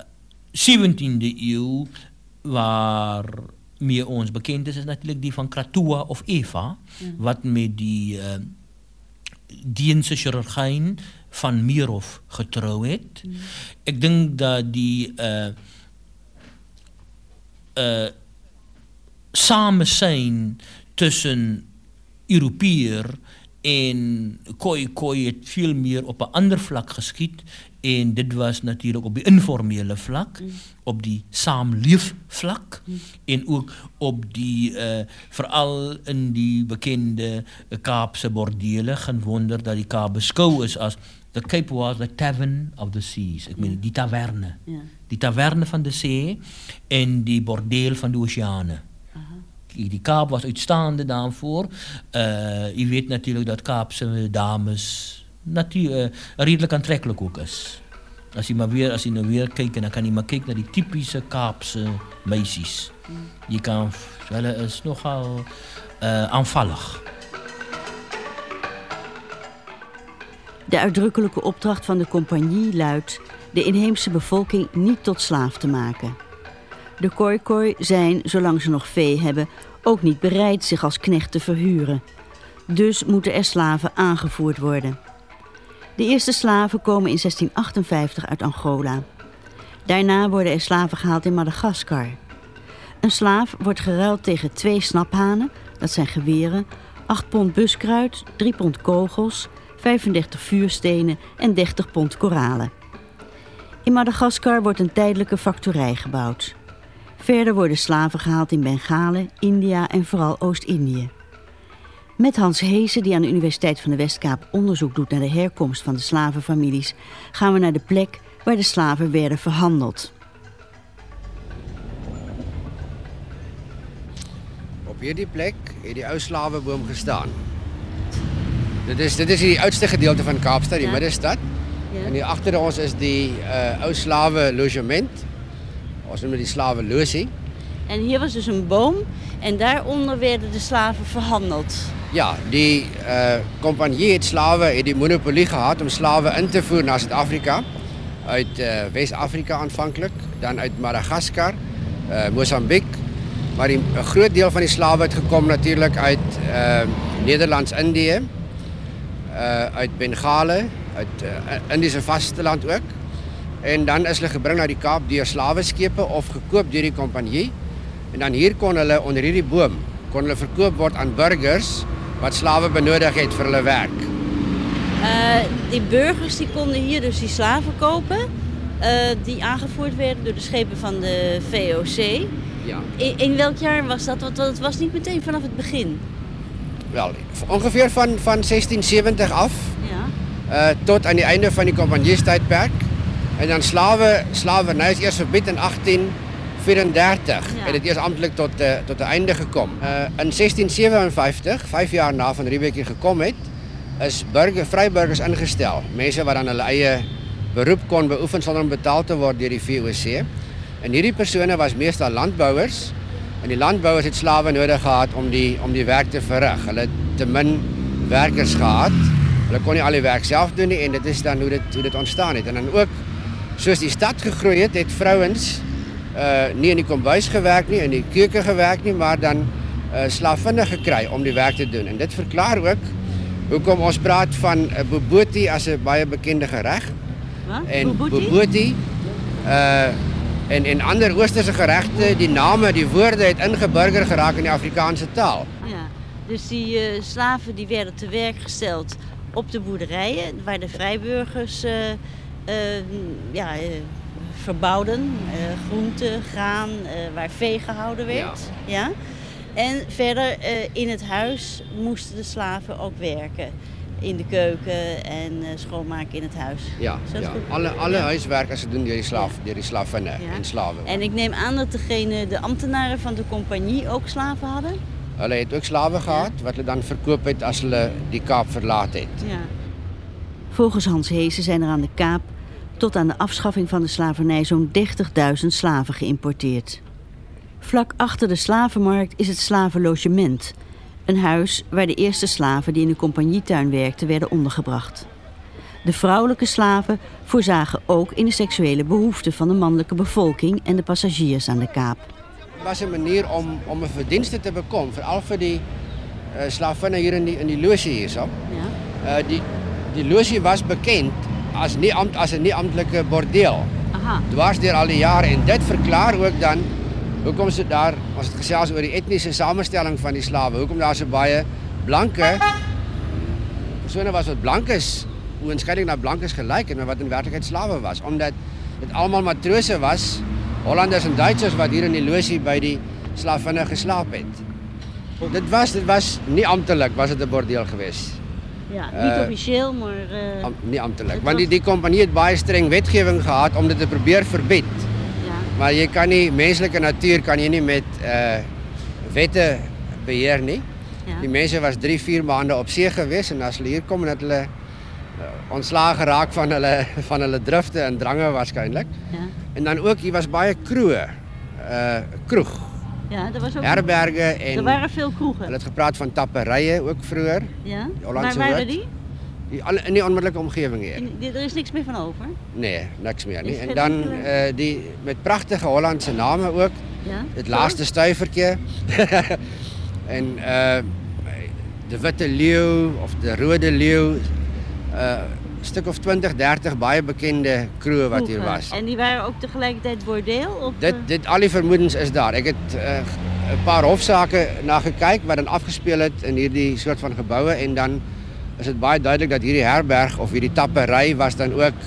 17de 0.52 1.34
eeuw 1.38 1.88
waar 2.42 3.26
meer 3.82 4.08
ons 4.08 4.32
bekend 4.32 4.68
is 4.68 4.78
is 4.78 4.88
natuurlik 4.88 5.22
die 5.22 5.34
van 5.34 5.50
Kratua 5.50 6.02
of 6.02 6.24
Eva 6.26 6.78
wat 7.18 7.44
met 7.44 7.78
die 7.78 8.18
uh 8.18 8.40
chirurgyn 10.16 10.98
van 11.30 11.66
Meerhof 11.66 12.22
getrou 12.28 12.88
het. 12.88 13.24
Mm. 13.24 13.36
Ek 13.84 14.02
dink 14.02 14.38
dat 14.38 14.74
die 14.74 15.14
uh 15.18 15.52
uh 17.80 18.10
samesyn 19.32 20.60
tussen 20.96 21.66
Europeer 22.28 23.08
en 23.62 24.40
Koi 24.58 24.88
Koi 24.94 25.26
het 25.26 25.46
veel 25.48 25.74
meer 25.74 26.06
op 26.06 26.22
'n 26.22 26.32
ander 26.32 26.60
vlak 26.60 26.90
geskied 26.90 27.44
en 27.82 28.14
dit 28.14 28.34
was 28.34 28.62
natuurlik 28.62 29.06
op 29.06 29.16
die 29.16 29.24
informele 29.24 29.98
vlak, 29.98 30.40
mm. 30.40 30.50
op 30.84 31.04
die 31.04 31.24
saamleefvlak 31.30 32.82
mm. 32.86 33.00
en 33.26 33.48
ook 33.48 33.74
op 33.98 34.34
die 34.34 34.72
uh 34.72 35.00
veral 35.30 35.98
in 36.06 36.32
die 36.32 36.66
bekende 36.66 37.44
Kaapse 37.82 38.30
bordele 38.30 38.96
geen 38.96 39.22
wonder 39.22 39.64
dat 39.64 39.76
die 39.76 39.88
Kaap 39.88 40.14
beskou 40.14 40.64
is 40.64 40.78
as 40.78 40.98
the 41.32 41.42
Cape 41.42 41.74
was 41.74 41.98
the 41.98 42.16
tavern 42.16 42.74
of 42.76 42.90
the 42.92 43.02
seas. 43.02 43.48
Ek 43.48 43.58
meen 43.58 43.80
die 43.80 43.92
taverne. 43.92 44.56
Ja. 44.66 44.82
Die 45.08 45.18
taverne 45.18 45.66
van 45.66 45.82
de 45.82 45.92
see 45.92 46.40
en 46.88 47.24
die 47.24 47.42
bordeel 47.42 47.96
van 47.96 48.12
de 48.12 48.18
oceane 48.18 48.82
die 49.74 50.02
Kaap 50.02 50.30
was 50.30 50.44
uitstaande 50.44 51.06
daarvoor. 51.06 51.68
Uh, 52.12 52.76
je 52.76 52.86
weet 52.86 53.08
natuurlijk 53.08 53.46
dat 53.46 53.62
Kaapse 53.62 54.28
dames 54.32 55.16
uh, 55.44 56.06
redelijk 56.36 56.74
aantrekkelijk 56.74 57.22
ook 57.22 57.38
is. 57.38 57.82
Als 58.36 58.48
je 58.48 58.56
maar 58.56 58.70
weer, 58.70 58.92
als 58.92 59.04
je 59.04 59.12
nou 59.12 59.28
weer 59.28 59.50
kijkt, 59.50 59.82
dan 59.82 59.90
kan 59.90 60.06
je 60.06 60.12
maar 60.12 60.26
kijken 60.26 60.48
naar 60.48 60.56
die 60.56 60.70
typische 60.70 61.22
Kaapse 61.28 61.88
meisjes. 62.24 62.92
Je 63.48 63.62
kan, 63.62 63.92
wel 64.30 64.46
is 64.46 64.84
nogal 64.84 65.44
uh, 66.04 66.24
aanvallig. 66.24 67.02
De 70.66 70.80
uitdrukkelijke 70.80 71.42
opdracht 71.42 71.86
van 71.86 71.98
de 71.98 72.08
compagnie 72.08 72.76
luidt 72.76 73.20
de 73.52 73.64
inheemse 73.64 74.10
bevolking 74.10 74.68
niet 74.74 75.04
tot 75.04 75.22
slaaf 75.22 75.58
te 75.58 75.68
maken. 75.68 76.16
De 77.00 77.10
Khoikhoi 77.10 77.76
zijn, 77.78 78.22
zolang 78.24 78.62
ze 78.62 78.70
nog 78.70 78.88
vee 78.88 79.20
hebben, 79.20 79.50
ook 79.84 80.02
niet 80.02 80.20
bereid 80.20 80.64
zich 80.64 80.84
als 80.84 81.00
knecht 81.00 81.32
te 81.32 81.40
verhuren. 81.40 82.02
Dus 82.68 83.04
moeten 83.04 83.34
er 83.34 83.46
slaven 83.46 83.92
aangevoerd 83.94 84.58
worden. 84.58 85.00
De 86.02 86.08
eerste 86.08 86.32
slaven 86.32 86.82
komen 86.82 87.10
in 87.10 87.18
1658 87.22 88.26
uit 88.26 88.42
Angola. 88.42 89.04
Daarna 89.86 90.30
worden 90.30 90.54
er 90.54 90.62
slaven 90.62 90.98
gehaald 90.98 91.26
in 91.26 91.34
Madagaskar. 91.34 92.10
Een 93.02 93.12
slaaf 93.12 93.56
wordt 93.60 93.80
geruild 93.80 94.24
tegen 94.24 94.54
twee 94.54 94.82
snaphanen, 94.82 95.52
dat 95.80 95.92
zijn 95.92 96.08
geweren, 96.08 96.66
8 97.06 97.30
pond 97.30 97.54
buskruid, 97.54 98.24
3 98.36 98.56
pond 98.56 98.82
kogels, 98.82 99.48
35 99.78 100.40
vuurstenen 100.40 101.20
en 101.38 101.54
30 101.54 101.92
pond 101.92 102.18
koralen. 102.18 102.72
In 103.84 103.94
Madagaskar 103.94 104.62
wordt 104.62 104.80
een 104.80 104.94
tijdelijke 104.94 105.38
factorij 105.38 105.96
gebouwd. 105.96 106.56
Verder 107.16 107.54
worden 107.54 107.78
slaven 107.78 108.20
gehaald 108.20 108.52
in 108.52 108.62
Bengalen, 108.62 109.30
India 109.40 109.88
en 109.88 110.06
vooral 110.06 110.40
Oost-Indië. 110.40 111.10
Met 112.22 112.36
Hans 112.36 112.60
Heesen, 112.60 113.04
die 113.04 113.16
aan 113.16 113.22
de 113.22 113.28
Universiteit 113.28 113.80
van 113.80 113.92
de 113.92 113.98
Westkaap 113.98 114.48
onderzoek 114.52 114.96
doet 114.96 115.10
naar 115.10 115.20
de 115.20 115.30
herkomst 115.30 115.82
van 115.82 115.94
de 115.94 116.00
slavenfamilies, 116.00 116.94
gaan 117.32 117.54
we 117.54 117.60
naar 117.60 117.74
de 117.74 117.80
plek 117.80 118.20
waar 118.44 118.56
de 118.56 118.64
slaven 118.64 119.12
werden 119.12 119.38
verhandeld. 119.38 120.12
Op 124.86 125.00
hierdie 125.00 125.28
plek 125.28 125.54
het 125.82 125.94
die 125.94 126.08
ou 126.08 126.20
slaweboom 126.20 126.86
gestaan. 126.88 127.30
Dit 128.86 129.00
is 129.00 129.16
dit 129.16 129.30
is 129.30 129.40
die 129.40 129.62
oudste 129.62 129.88
gedeelte 129.88 130.24
van 130.24 130.40
Kaapstad, 130.40 130.80
die 130.80 130.88
Ja. 130.88 131.00
Ja. 131.00 131.36
En 132.06 132.14
hier 132.14 132.24
agter 132.24 132.60
ons 132.60 132.78
is 132.78 132.94
die 132.98 133.30
uh, 133.30 133.84
ou 133.84 133.94
slawe 133.94 134.54
logement. 134.54 135.26
Ons 136.08 136.22
noem 136.22 136.30
dit 136.30 136.40
die 136.40 136.50
slawe 136.50 136.84
losie. 136.84 137.28
En 137.88 138.00
hier 138.00 138.20
was 138.20 138.34
dus 138.34 138.48
een 138.48 138.68
boom 138.68 138.96
en 139.40 139.58
daaronder 139.58 140.20
werden 140.20 140.52
de 140.52 140.60
slaven 140.60 141.06
verhandeld. 141.06 141.74
Ja, 142.12 142.34
die 142.52 142.90
uh, 143.08 143.40
compagnie 143.64 144.10
het 144.12 144.26
slawe 144.28 144.68
het 144.76 144.84
die 144.84 144.96
monopolie 145.00 145.46
gehad 145.48 145.80
om 145.80 145.88
slawe 145.88 146.34
in 146.36 146.50
te 146.52 146.60
voer 146.60 146.84
na 146.84 146.98
Suid-Afrika 147.00 147.62
uit 148.28 148.58
uh, 148.60 148.72
Wes-Afrika 148.92 149.62
aanvanklik, 149.64 150.18
dan 150.42 150.60
uit 150.60 150.76
Madagaskar, 150.84 151.56
uh, 152.10 152.26
Mosambiek, 152.36 152.84
maar 153.56 153.72
'n 153.72 154.04
groot 154.04 154.34
deel 154.34 154.52
van 154.52 154.62
die 154.62 154.70
slawe 154.70 155.08
het 155.08 155.14
gekom 155.14 155.48
natuurlik 155.48 155.98
uit 155.98 156.28
uh, 156.50 156.82
Nederlands-Indië, 157.24 158.20
uh, 159.32 159.66
uit 159.66 159.98
Bengale, 159.98 160.66
uit 160.96 161.24
uh, 161.24 161.74
Indiese 161.74 162.02
vasteland 162.02 162.66
ook. 162.66 162.88
En 163.62 163.86
dan 163.86 164.06
is 164.06 164.20
hulle 164.20 164.32
gebring 164.32 164.60
na 164.60 164.68
die 164.68 164.78
Kaap 164.80 165.08
deur 165.08 165.26
slaweskepe 165.26 166.04
of 166.04 166.28
gekoop 166.28 166.72
deur 166.72 166.82
die 166.82 166.94
compagnie. 166.94 167.52
En 168.12 168.20
dan 168.20 168.34
hier 168.34 168.56
kon 168.56 168.76
hulle 168.76 169.02
onder 169.02 169.24
hierdie 169.24 169.48
boom 169.48 169.80
kon 170.12 170.28
hulle 170.28 170.36
verkoop 170.36 170.76
word 170.80 170.98
aan 171.00 171.14
burgers 171.16 171.86
wat 172.22 172.36
slawe 172.36 172.70
benodig 172.70 173.14
het 173.18 173.34
vir 173.34 173.46
hulle 173.50 173.62
werk. 173.66 173.98
Uh, 175.02 175.42
die 175.72 175.82
burgers 175.82 176.38
die 176.38 176.48
konden 176.54 176.82
hier 176.82 177.02
dus 177.02 177.20
die 177.20 177.30
slaven 177.30 177.74
kopen, 177.80 178.20
uh, 178.82 178.88
die 179.24 179.44
aangevoerd 179.44 179.96
werden 179.96 180.24
door 180.24 180.34
de 180.34 180.42
schepen 180.42 180.78
van 180.78 181.00
de 181.00 181.40
VOC. 181.50 182.28
Ja. 182.66 182.78
In, 182.96 183.18
in 183.18 183.36
welk 183.36 183.58
jaar 183.58 183.86
was 183.88 184.06
dat? 184.06 184.22
Want 184.22 184.38
het 184.38 184.60
was 184.60 184.78
niet 184.80 184.94
meteen 184.94 185.22
vanaf 185.22 185.42
het 185.42 185.56
begin. 185.56 186.00
Wel, 186.92 187.12
ongeveer 187.48 187.90
van, 187.90 188.08
van 188.08 188.42
1670 188.42 189.32
af 189.32 189.52
Ja. 189.90 190.70
uh, 190.72 190.76
tot 190.84 191.06
aan 191.06 191.16
die 191.16 191.24
einde 191.24 191.52
van 191.52 191.66
die 191.66 191.74
compagniestydperk. 191.74 192.72
En 193.38 193.48
dan 193.48 193.62
slawe 193.62 194.24
slaverny 194.32 194.90
is 194.92 195.00
eers 195.00 195.16
verbied 195.16 195.48
in 195.48 195.58
1834 196.66 197.56
Ja. 197.58 197.66
en 197.66 197.72
dit 197.72 197.86
eers 197.86 197.98
amptelik 197.98 198.36
tot 198.36 198.62
uh, 198.62 198.74
tot 198.86 199.00
'n 199.00 199.04
einde 199.04 199.34
gekom. 199.34 199.70
Uh, 199.82 200.04
in 200.22 200.30
1657, 200.32 201.68
5 201.68 201.92
jaar 201.92 202.14
na 202.14 202.34
van 202.34 202.46
Riebeeck 202.46 202.74
hier 202.74 202.86
gekom 202.86 203.22
het, 203.22 203.36
is 204.00 204.26
burger 204.32 204.66
vryburgers 204.66 205.20
ingestel. 205.20 205.84
Mense 205.96 206.24
wat 206.24 206.36
dan 206.36 206.48
hulle 206.48 206.62
eie 206.62 207.04
beroep 207.54 207.80
kon 207.88 208.08
beoefen 208.08 208.42
sonder 208.42 208.62
om 208.62 208.70
betaal 208.70 209.04
te 209.04 209.16
word 209.16 209.40
deur 209.40 209.50
die 209.50 209.62
VOC. 209.62 210.24
En 210.82 210.92
hierdie 210.92 211.14
persone 211.14 211.58
was 211.58 211.76
meestal 211.76 212.12
landbouers 212.12 212.92
en 213.44 213.50
die 213.50 213.58
landbouers 213.58 214.06
het 214.06 214.16
slawe 214.16 214.52
nodig 214.52 214.82
gehad 214.82 215.14
om 215.14 215.30
die 215.30 215.58
om 215.64 215.74
die 215.74 215.86
werk 215.86 216.10
te 216.12 216.22
verrig. 216.22 216.66
Hulle 216.66 216.80
het 216.80 216.90
te 217.16 217.26
min 217.26 217.60
werkers 218.10 218.54
gehad. 218.56 218.96
Hulle 219.48 219.60
kon 219.60 219.74
nie 219.74 219.84
al 219.84 219.92
die 219.92 220.02
werk 220.02 220.24
self 220.26 220.54
doen 220.56 220.68
nie 220.68 220.80
en 220.86 220.92
dit 220.92 221.06
is 221.06 221.22
dan 221.22 221.42
hoe 221.42 221.50
dit 221.50 221.74
hoe 221.74 221.84
dit 221.84 221.96
ontstaan 221.96 222.36
het. 222.36 222.48
En 222.48 222.54
dan 222.54 222.72
ook 222.72 222.90
soos 223.58 223.80
die 223.80 223.90
stad 223.90 224.22
gegroei 224.22 224.62
het, 224.62 224.74
het 224.74 224.92
vrouens 224.92 225.60
uh 225.60 225.71
nie 226.56 226.70
in 226.70 226.82
die 226.82 226.86
kombuis 226.86 227.28
gewerk 227.32 227.70
nie, 227.70 227.80
in 227.80 227.94
die 227.94 228.04
keuke 228.14 228.42
gewerk 228.44 228.84
nie, 228.84 228.94
maar 228.94 229.20
dan 229.20 229.46
uh 229.92 230.08
slavinne 230.08 230.66
gekry 230.66 231.06
om 231.12 231.24
die 231.24 231.34
werk 231.36 231.56
te 231.56 231.70
doen. 231.70 231.88
En 231.88 231.98
dit 231.98 232.14
verklaar 232.14 232.58
ook 232.64 232.84
hoekom 233.50 233.82
ons 233.84 233.98
praat 234.00 234.36
van 234.40 234.64
uh, 234.70 234.84
boboti 234.90 235.50
as 235.50 235.68
'n 235.68 235.84
baie 235.84 236.06
bekende 236.06 236.48
gereg 236.48 236.88
en 237.68 237.98
boboti 237.98 238.76
uh 239.46 239.92
en 240.52 240.66
en 240.66 240.82
ander 240.82 241.16
oosterse 241.16 241.54
geregte, 241.54 242.16
die 242.18 242.30
name, 242.30 242.72
die 242.72 242.88
woorde 242.88 243.24
het 243.24 243.40
ingeburger 243.40 244.06
geraak 244.06 244.36
in 244.36 244.44
die 244.44 244.52
Afrikaanse 244.52 245.08
taal. 245.12 245.46
Ja. 245.66 245.88
Dus 246.28 246.48
die 246.48 246.76
uh, 246.76 247.02
slaven 247.02 247.56
die 247.56 247.68
werden 247.68 247.96
te 247.96 248.08
werk 248.08 248.36
gesteld 248.40 248.96
op 249.34 249.52
de 249.52 249.60
boerderijen 249.60 250.42
waar 250.44 250.60
de 250.60 250.68
vrijburgers 250.68 251.66
uh, 251.66 251.72
uh, 252.46 252.56
ja, 253.32 253.54
verbouwden. 254.42 255.18
groenten, 255.68 256.22
graan, 256.22 256.70
waar 257.14 257.30
vee 257.30 257.60
gehouden 257.60 258.06
werd. 258.06 258.40
Ja. 258.66 258.78
ja? 258.78 258.92
En 259.54 259.82
verder 259.88 260.38
in 260.72 260.90
het 260.90 261.04
huis 261.04 261.64
moesten 261.82 262.16
de 262.16 262.24
slaven 262.24 262.80
ook 262.80 262.98
werken. 262.98 263.52
In 264.00 264.18
de 264.18 264.26
keuken 264.26 265.04
en 265.04 265.44
schoonmaken 265.56 266.18
in 266.18 266.24
het 266.24 266.36
huis. 266.36 266.62
Ja, 266.80 267.00
ja. 267.20 267.32
alle, 267.50 267.70
alle 267.70 267.96
ja. 267.96 268.02
huiswerk 268.02 268.52
as 268.52 268.66
doen 268.70 268.84
die 268.84 269.04
slaaf, 269.04 269.40
ja. 269.44 269.54
die 269.54 269.64
en 270.36 270.46
slawe. 270.46 270.80
En 270.86 271.02
ik 271.02 271.14
neem 271.14 271.34
aan 271.34 271.56
dat 271.56 271.72
degene, 271.72 272.28
de 272.28 272.42
ambtenaren 272.42 273.00
van 273.00 273.14
de 273.14 273.24
compagnie 273.30 273.90
ook 273.90 274.08
slaven 274.08 274.48
hadden? 274.48 274.72
Hulle 275.16 275.34
het 275.34 275.54
ook 275.54 275.64
slawe 275.64 276.00
gehad 276.00 276.32
wat 276.44 276.52
hulle 276.52 276.66
dan 276.66 276.84
verkoop 276.84 277.26
het 277.26 277.44
as 277.44 277.62
hulle 277.62 277.92
die 278.10 278.22
Kaap 278.22 278.52
verlaat 278.52 278.94
het. 278.94 279.08
Volgens 280.50 280.86
Hans 280.86 281.10
Heesen 281.10 281.44
zijn 281.44 281.62
er 281.62 281.68
aan 281.68 281.82
de 281.82 281.90
Kaap 281.94 282.22
tot 282.82 282.96
aan 282.96 283.08
de 283.08 283.18
afschaffing 283.18 283.70
van 283.70 283.82
de 283.82 283.88
slavernij 283.88 284.44
zo'n 284.44 284.72
30.000 284.78 285.48
slaven 285.48 285.94
geïmporteerd. 285.94 286.82
Vlak 287.60 287.94
achter 287.98 288.28
de 288.28 288.36
slavenmarkt 288.36 289.14
is 289.18 289.28
het 289.28 289.38
slavenlogement, 289.38 290.54
een 291.06 291.18
huis 291.18 291.64
waar 291.70 291.88
de 291.88 291.94
eerste 291.94 292.26
slaven 292.26 292.74
die 292.74 292.82
in 292.82 292.88
de 292.88 292.96
compagnietuin 292.96 293.70
werkten 293.70 294.08
werden 294.08 294.32
ondergebracht. 294.32 295.06
De 295.84 295.94
vrouwelijke 295.94 296.46
slaven 296.46 297.00
voorzagen 297.24 297.80
ook 297.86 298.12
in 298.12 298.26
de 298.26 298.32
seksuele 298.32 298.84
behoeften 298.84 299.34
van 299.34 299.48
de 299.48 299.54
mannelijke 299.54 299.96
bevolking 299.96 300.62
en 300.64 300.76
de 300.76 300.84
passagiers 300.84 301.50
aan 301.50 301.60
de 301.60 301.72
Kaap. 301.72 301.98
Het 302.38 302.64
was 302.64 302.80
een 302.80 302.90
manier 302.90 303.30
om, 303.30 303.60
om 303.66 303.84
een 303.84 303.90
verdienste 303.90 304.40
te 304.40 304.52
bekomen, 304.52 304.94
vooral 304.94 305.22
voor 305.22 305.38
die 305.38 305.60
uh, 306.36 306.42
slavinnen 306.48 307.00
hier 307.00 307.14
in 307.14 307.26
die, 307.26 307.40
in 307.40 307.48
die 307.48 307.60
losie 307.60 307.94
hier 307.94 308.10
zo. 308.10 308.30
Ja. 309.04 309.20
Uh, 309.20 309.28
die, 309.28 309.42
die 309.94 310.06
losie 310.06 310.42
was 310.42 310.66
bekend 310.66 311.12
als, 311.62 311.78
ambt, 311.94 312.16
als 312.16 312.32
een 312.32 312.42
niet-ambtelijke 312.42 313.04
bordeel. 313.10 313.66
Aha. 313.92 314.20
Dwars 314.30 314.60
deur 314.60 314.74
al 314.74 314.90
die 314.90 314.98
jare 314.98 315.28
en 315.28 315.46
dit 315.46 315.64
verklaar 315.64 316.18
ook 316.18 316.40
dan 316.42 316.64
hoekom 317.24 317.50
ze 317.50 317.68
daar 317.68 317.94
as 318.18 318.32
dit 318.32 318.42
gesels 318.42 318.72
oor 318.74 318.82
die 318.82 318.96
etniese 318.98 319.34
samestelling 319.34 320.00
van 320.00 320.18
die 320.18 320.26
slawe, 320.26 320.58
hoekom 320.58 320.82
daar 320.82 320.98
so 320.98 321.06
baie 321.06 321.44
blanke 321.86 322.38
persone 323.92 324.14
was 324.16 324.30
wat 324.32 324.40
blank 324.42 324.70
is, 324.72 325.04
oënskynlik 325.44 325.86
na 325.90 325.98
blankes 326.00 326.32
gelyk 326.38 326.70
en 326.72 326.86
wat 326.88 327.02
in 327.04 327.10
werklikheid 327.12 327.44
slawe 327.44 327.80
was, 327.84 328.00
omdat 328.08 328.38
dit 328.80 328.94
almal 328.96 329.26
matrose 329.26 329.76
was, 329.84 330.22
Hollanders 330.64 331.06
en 331.10 331.18
Duitsers 331.18 331.58
wat 331.60 331.74
hier 331.74 331.88
in 331.90 331.98
die 331.98 332.04
losie 332.06 332.40
by 332.40 332.56
die 332.62 332.78
slavinne 333.20 333.66
geslaap 333.68 334.14
het. 334.16 334.42
Dit 335.34 335.50
was 335.52 335.76
dit 335.76 335.86
was 335.90 336.16
nie 336.30 336.48
amptelik 336.48 336.96
was 336.96 337.10
dit 337.14 337.22
'n 337.22 337.30
bordeel 337.30 337.66
geweest. 337.66 338.21
Ja, 338.72 338.90
niet 338.92 339.16
uh, 339.18 339.22
officieel, 339.22 339.74
maar... 339.74 339.96
Uh, 340.12 340.44
am, 340.44 340.56
nie 340.62 340.82
amptelik, 340.82 341.20
want 341.26 341.42
die, 341.42 341.48
die 341.52 341.62
compagnie 341.62 342.06
het 342.06 342.14
baie 342.16 342.38
streng 342.40 342.70
wetgewing 342.72 343.20
gehad 343.24 343.56
om 343.60 343.68
dit 343.68 343.80
te 343.80 343.88
probeer 343.88 344.26
verbied. 344.26 344.72
Ja. 345.26 345.40
Maar 345.60 345.76
jy 345.76 345.88
kan 345.92 346.10
nie 346.12 346.32
menslike 346.32 346.80
natuur 346.80 347.26
kan 347.28 347.42
jy 347.42 347.52
nie 347.52 347.64
met 347.66 348.02
uh 348.06 348.40
wette 349.12 349.58
beheer 350.08 350.40
nie. 350.40 350.62
Ja. 351.04 351.18
Die 351.20 351.28
mense 351.28 351.60
was 351.60 351.76
3, 351.84 351.98
4 352.00 352.24
maande 352.24 352.56
op 352.56 352.70
see 352.72 352.88
gewees 352.96 353.34
en 353.34 353.42
as 353.44 353.60
hulle 353.60 353.74
hier 353.74 353.84
kom 353.90 354.06
en 354.06 354.14
dat 354.14 354.24
hulle 354.24 354.38
uh, 354.46 355.32
ontslae 355.52 355.98
geraak 356.00 356.32
van 356.32 356.56
hulle 356.56 356.74
van 357.10 357.28
hulle 357.28 357.42
drifte 357.44 357.84
en 357.84 358.00
drange 358.00 358.32
waarskynlik. 358.32 358.88
Ja. 359.12 359.28
En 359.60 359.68
dan 359.68 359.84
ook 359.84 360.00
hier 360.00 360.16
was 360.16 360.32
baie 360.32 360.56
kroe. 360.64 361.08
Uh 361.62 362.00
kroeg. 362.32 362.71
Ja, 363.12 363.32
was 363.40 363.58
ook 363.58 363.64
herberge 363.64 364.22
en 364.22 364.58
Er 364.58 364.64
waren 364.64 364.90
veel 364.90 365.12
kroegen. 365.12 365.44
Hulle 365.44 365.54
het 365.54 365.64
gepraat 365.64 365.98
van 365.98 366.12
tapperye 366.12 366.82
ook 366.82 367.04
vroeër. 367.04 367.42
Ja. 367.64 367.90
Hollandse 368.02 368.38
waren 368.38 368.68
die? 368.68 368.84
Die 369.50 369.64
alle 369.64 369.82
in 369.84 369.94
die 369.94 370.04
onmiddellike 370.06 370.40
omgewing 370.40 370.84
hier. 370.84 370.96
In, 370.96 371.18
er 371.20 371.44
is 371.44 371.54
niks 371.54 371.72
meer 371.72 371.84
van 371.84 371.96
over. 371.96 372.26
Nee, 372.54 372.88
niks 373.02 373.26
meer 373.26 373.44
nie. 373.44 373.52
Is 373.52 373.60
En 373.60 373.76
dan 373.76 373.92
uh 373.92 374.56
die 374.56 374.82
met 375.04 375.22
pragtige 375.22 375.68
Hollandse 375.68 376.14
name 376.14 376.52
ook. 376.52 376.72
Ja. 377.04 377.26
Het 377.34 377.48
laaste 377.48 377.86
stuivertjie. 377.86 378.46
en 380.18 380.26
uh 380.38 380.78
de 381.88 382.00
witte 382.00 382.30
leeu 382.30 382.90
of 383.04 383.16
de 383.20 383.36
rode 383.36 383.72
leeu. 383.72 384.20
Uh 384.94 385.20
stuk 385.62 385.88
of 385.88 385.98
20, 385.98 386.36
30 386.36 386.78
baie 386.78 387.04
bekende 387.04 387.68
kroeë 387.78 388.08
wat 388.10 388.28
hier 388.28 388.42
was. 388.42 388.72
En 388.72 388.86
die 388.86 388.98
waren 388.98 389.26
ook 389.26 389.40
tegelijkertijd 389.40 390.06
bordeel? 390.06 390.50
Of, 390.62 390.74
Dit 390.80 390.94
eh? 390.94 391.00
dit 391.06 391.28
al 391.28 391.40
die 391.40 391.50
vermoedens 391.50 391.96
is 391.96 392.12
daar. 392.12 392.34
Ek 392.34 392.46
het 392.46 392.76
uh, 392.76 393.02
'n 393.52 393.64
paar 393.64 393.84
hofsaake 393.84 394.48
na 394.64 394.80
gekyk 394.80 395.22
wat 395.26 395.36
dan 395.36 395.48
afgespeel 395.48 396.00
het 396.00 396.24
in 396.24 396.36
hierdie 396.36 396.78
soort 396.78 397.00
van 397.00 397.16
geboue 397.16 397.52
en 397.52 397.74
dan 397.74 398.02
is 398.58 398.66
dit 398.66 398.80
baie 398.80 399.00
duidelik 399.00 399.30
dat 399.30 399.42
hierdie 399.42 399.64
herberg 399.66 400.18
of 400.18 400.32
hierdie 400.32 400.52
tappery 400.54 401.16
was 401.16 401.36
dan 401.36 401.54
ook 401.54 401.80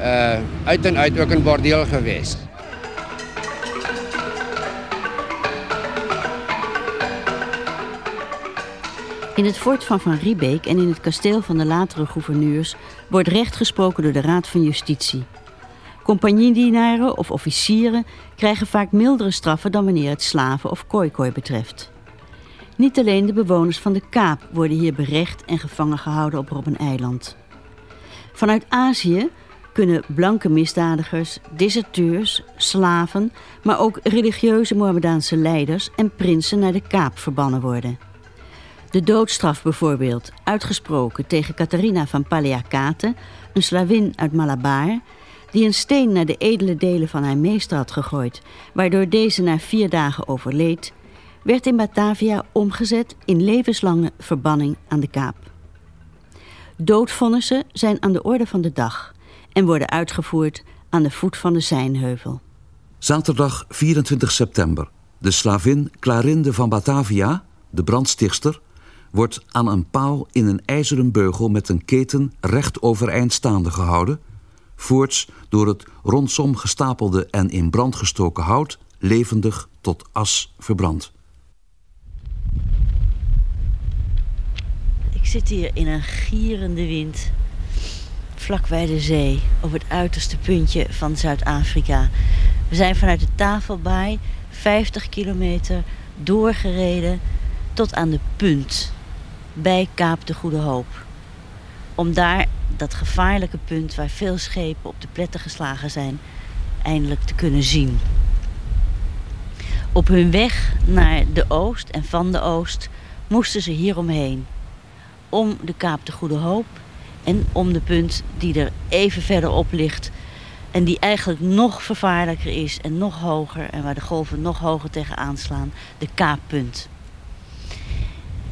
uh 0.00 0.38
uit 0.64 0.84
en 0.84 0.96
uit 0.96 1.20
ook 1.20 1.34
'n 1.34 1.42
bordeel 1.42 1.86
gewees. 1.86 2.36
In 9.40 9.46
het 9.46 9.58
fort 9.58 9.84
van 9.84 10.00
Van 10.00 10.18
Riebeek 10.22 10.66
en 10.66 10.78
in 10.78 10.88
het 10.88 11.00
kasteel 11.00 11.42
van 11.42 11.58
de 11.58 11.64
latere 11.64 12.06
gouverneurs 12.06 12.76
wordt 13.10 13.28
recht 13.28 13.56
gesproken 13.56 14.02
door 14.02 14.12
de 14.12 14.20
Raad 14.20 14.48
van 14.48 14.62
Justitie. 14.62 15.24
Compagniedienaren 16.02 17.18
of 17.18 17.30
officieren 17.30 18.06
krijgen 18.36 18.66
vaak 18.66 18.92
mildere 18.92 19.30
straffen 19.30 19.72
dan 19.72 19.84
wanneer 19.84 20.10
het 20.10 20.22
slaven 20.22 20.70
of 20.70 20.86
kooikooi 20.86 21.32
betreft. 21.32 21.90
Niet 22.76 22.98
alleen 22.98 23.26
de 23.26 23.32
bewoners 23.32 23.78
van 23.78 23.92
de 23.92 24.02
Kaap 24.10 24.48
worden 24.52 24.76
hier 24.76 24.94
berecht 24.94 25.44
en 25.44 25.58
gevangen 25.58 25.98
gehouden 25.98 26.38
op 26.38 26.48
Robben-eiland. 26.48 27.36
Vanuit 28.32 28.64
Azië 28.68 29.28
kunnen 29.72 30.02
blanke 30.06 30.48
misdadigers, 30.48 31.38
deserteurs, 31.56 32.42
slaven, 32.56 33.32
maar 33.62 33.80
ook 33.80 34.00
religieuze 34.02 34.74
Mohammedaanse 34.74 35.36
leiders 35.36 35.90
en 35.96 36.14
prinsen 36.14 36.58
naar 36.58 36.72
de 36.72 36.82
Kaap 36.88 37.18
verbannen 37.18 37.60
worden. 37.60 38.09
De 38.90 39.02
doodstraf 39.02 39.62
bijvoorbeeld, 39.62 40.32
uitgesproken 40.44 41.26
tegen 41.26 41.54
Catharina 41.54 42.06
van 42.06 42.24
Paleacate, 42.24 43.14
een 43.54 43.62
slavin 43.62 44.12
uit 44.16 44.32
Malabar, 44.32 45.00
die 45.50 45.66
een 45.66 45.74
steen 45.74 46.12
naar 46.12 46.24
de 46.24 46.36
edele 46.36 46.76
delen 46.76 47.08
van 47.08 47.24
haar 47.24 47.36
meester 47.36 47.76
had 47.76 47.90
gegooid, 47.90 48.42
waardoor 48.74 49.08
deze 49.08 49.42
na 49.42 49.58
vier 49.58 49.88
dagen 49.88 50.28
overleed, 50.28 50.92
werd 51.42 51.66
in 51.66 51.76
Batavia 51.76 52.44
omgezet 52.52 53.16
in 53.24 53.44
levenslange 53.44 54.12
verbanning 54.18 54.76
aan 54.88 55.00
de 55.00 55.08
Kaap. 55.08 55.36
Doodvonnissen 56.76 57.64
zijn 57.72 58.02
aan 58.02 58.12
de 58.12 58.22
orde 58.22 58.46
van 58.46 58.60
de 58.60 58.72
dag 58.72 59.14
en 59.52 59.66
worden 59.66 59.90
uitgevoerd 59.90 60.64
aan 60.88 61.02
de 61.02 61.10
voet 61.10 61.36
van 61.36 61.52
de 61.52 61.60
Zijnheuvel. 61.60 62.40
Zaterdag 62.98 63.64
24 63.68 64.30
september. 64.30 64.90
De 65.18 65.30
slavin 65.30 65.92
Clarinde 65.98 66.52
van 66.52 66.68
Batavia, 66.68 67.44
de 67.70 67.84
brandstichter, 67.84 68.60
wordt 69.10 69.42
aan 69.48 69.66
een 69.66 69.90
paal 69.90 70.26
in 70.32 70.46
een 70.46 70.62
ijzeren 70.64 71.10
beugel 71.10 71.48
met 71.48 71.68
een 71.68 71.84
keten 71.84 72.32
recht 72.40 72.82
overeind 72.82 73.32
staande 73.32 73.70
gehouden, 73.70 74.20
voorts 74.76 75.28
door 75.48 75.66
het 75.66 75.84
rondom 76.02 76.56
gestapelde 76.56 77.26
en 77.26 77.50
in 77.50 77.70
brand 77.70 77.96
gestoken 77.96 78.44
hout 78.44 78.78
levendig 78.98 79.68
tot 79.80 80.08
as 80.12 80.54
verbrand. 80.58 81.12
Ik 85.12 85.26
zit 85.26 85.48
hier 85.48 85.70
in 85.74 85.86
een 85.86 86.02
gierende 86.02 86.86
wind, 86.86 87.30
vlakbij 88.34 88.86
de 88.86 89.00
zee, 89.00 89.40
op 89.60 89.72
het 89.72 89.84
uiterste 89.88 90.38
puntje 90.38 90.86
van 90.90 91.16
Zuid-Afrika. 91.16 92.08
We 92.68 92.74
zijn 92.74 92.96
vanuit 92.96 93.20
de 93.20 93.26
Tafelbaai 93.34 94.18
50 94.48 95.08
kilometer 95.08 95.84
doorgereden 96.22 97.20
tot 97.72 97.94
aan 97.94 98.10
de 98.10 98.20
punt 98.36 98.92
bij 99.62 99.88
Kaap 99.94 100.26
de 100.26 100.34
Goede 100.34 100.56
Hoop. 100.56 100.86
Om 101.94 102.14
daar 102.14 102.46
dat 102.76 102.94
gevaarlijke 102.94 103.58
punt 103.64 103.94
waar 103.94 104.08
veel 104.08 104.38
schepen 104.38 104.90
op 104.90 105.00
de 105.00 105.08
pletten 105.12 105.40
geslagen 105.40 105.90
zijn, 105.90 106.20
eindelijk 106.82 107.22
te 107.22 107.34
kunnen 107.34 107.62
zien. 107.62 107.98
Op 109.92 110.08
hun 110.08 110.30
weg 110.30 110.72
naar 110.84 111.24
de 111.32 111.44
oost 111.48 111.88
en 111.88 112.04
van 112.04 112.32
de 112.32 112.40
oost 112.40 112.88
moesten 113.28 113.62
ze 113.62 113.70
hieromheen. 113.70 114.46
Om 115.28 115.56
de 115.64 115.74
Kaap 115.76 116.06
de 116.06 116.12
Goede 116.12 116.36
Hoop 116.36 116.66
en 117.24 117.46
om 117.52 117.72
de 117.72 117.80
punt 117.80 118.22
die 118.38 118.60
er 118.60 118.72
even 118.88 119.22
verderop 119.22 119.66
ligt. 119.70 120.10
En 120.70 120.84
die 120.84 120.98
eigenlijk 120.98 121.40
nog 121.40 121.82
vervaarlijker 121.82 122.62
is 122.62 122.80
en 122.80 122.98
nog 122.98 123.20
hoger 123.20 123.70
en 123.70 123.82
waar 123.82 123.94
de 123.94 124.00
golven 124.00 124.42
nog 124.42 124.58
hoger 124.58 124.90
tegen 124.90 125.16
aanslaan. 125.16 125.72
De 125.98 126.08
Kaappunt. 126.14 126.88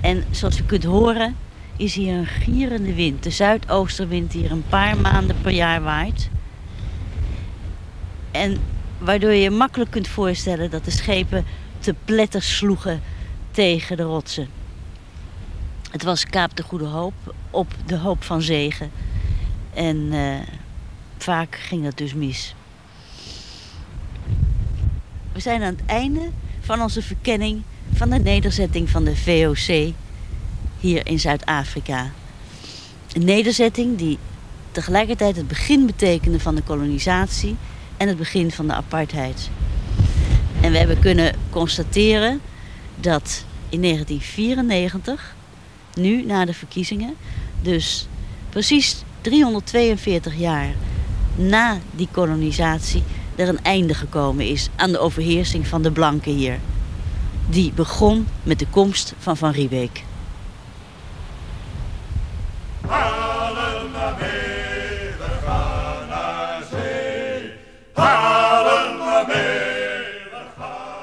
En 0.00 0.24
zoals 0.30 0.60
u 0.60 0.62
kunt 0.62 0.84
horen 0.84 1.36
is 1.76 1.94
hier 1.94 2.14
een 2.14 2.26
gierende 2.26 2.94
wind. 2.94 3.22
De 3.22 3.30
zuidoosterwind 3.30 4.30
die 4.30 4.40
hier 4.40 4.50
een 4.50 4.68
paar 4.68 4.96
maanden 4.96 5.36
per 5.40 5.52
jaar 5.52 5.82
waait. 5.82 6.30
En 8.30 8.58
waardoor 8.98 9.30
je 9.30 9.42
je 9.42 9.50
makkelijk 9.50 9.90
kunt 9.90 10.08
voorstellen 10.08 10.70
dat 10.70 10.84
de 10.84 10.90
schepen 10.90 11.44
te 11.78 11.94
pletter 12.04 12.42
sloegen 12.42 13.02
tegen 13.50 13.96
de 13.96 14.02
rotsen. 14.02 14.48
Het 15.90 16.02
was 16.02 16.24
Kaap 16.24 16.56
de 16.56 16.62
Goede 16.62 16.84
Hoop 16.84 17.34
op 17.50 17.74
de 17.86 17.96
hoop 17.96 18.24
van 18.24 18.42
zegen. 18.42 18.90
En 19.74 19.96
uh, 19.96 20.34
vaak 21.18 21.56
ging 21.56 21.84
dat 21.84 21.96
dus 21.96 22.14
mis. 22.14 22.54
We 25.32 25.40
zijn 25.40 25.62
aan 25.62 25.74
het 25.76 25.86
einde 25.86 26.30
van 26.60 26.82
onze 26.82 27.02
verkenning 27.02 27.62
van 27.98 28.10
de 28.10 28.18
nederzetting 28.18 28.90
van 28.90 29.04
de 29.04 29.16
VOC 29.16 29.92
hier 30.80 31.06
in 31.06 31.20
Zuid-Afrika. 31.20 32.10
Een 33.12 33.24
nederzetting 33.24 33.98
die 33.98 34.18
tegelijkertijd 34.72 35.36
het 35.36 35.48
begin 35.48 35.86
betekende 35.86 36.40
van 36.40 36.54
de 36.54 36.62
kolonisatie 36.62 37.56
en 37.96 38.08
het 38.08 38.16
begin 38.16 38.50
van 38.50 38.66
de 38.66 38.72
apartheid. 38.72 39.50
En 40.60 40.72
we 40.72 40.78
hebben 40.78 40.98
kunnen 40.98 41.34
constateren 41.50 42.40
dat 42.96 43.44
in 43.68 43.82
1994, 43.82 45.34
nu 45.94 46.24
na 46.24 46.44
de 46.44 46.54
verkiezingen, 46.54 47.14
dus 47.62 48.08
precies 48.50 49.02
342 49.20 50.36
jaar 50.36 50.74
na 51.34 51.78
die 51.90 52.08
kolonisatie, 52.10 53.02
er 53.36 53.48
een 53.48 53.62
einde 53.62 53.94
gekomen 53.94 54.46
is 54.46 54.68
aan 54.76 54.92
de 54.92 54.98
overheersing 54.98 55.66
van 55.66 55.82
de 55.82 55.90
blanken 55.90 56.32
hier. 56.32 56.58
Die 57.50 57.72
begon 57.72 58.26
met 58.42 58.58
de 58.58 58.66
komst 58.70 59.14
van 59.18 59.36
Van 59.36 59.50
Riebeek. 59.50 60.02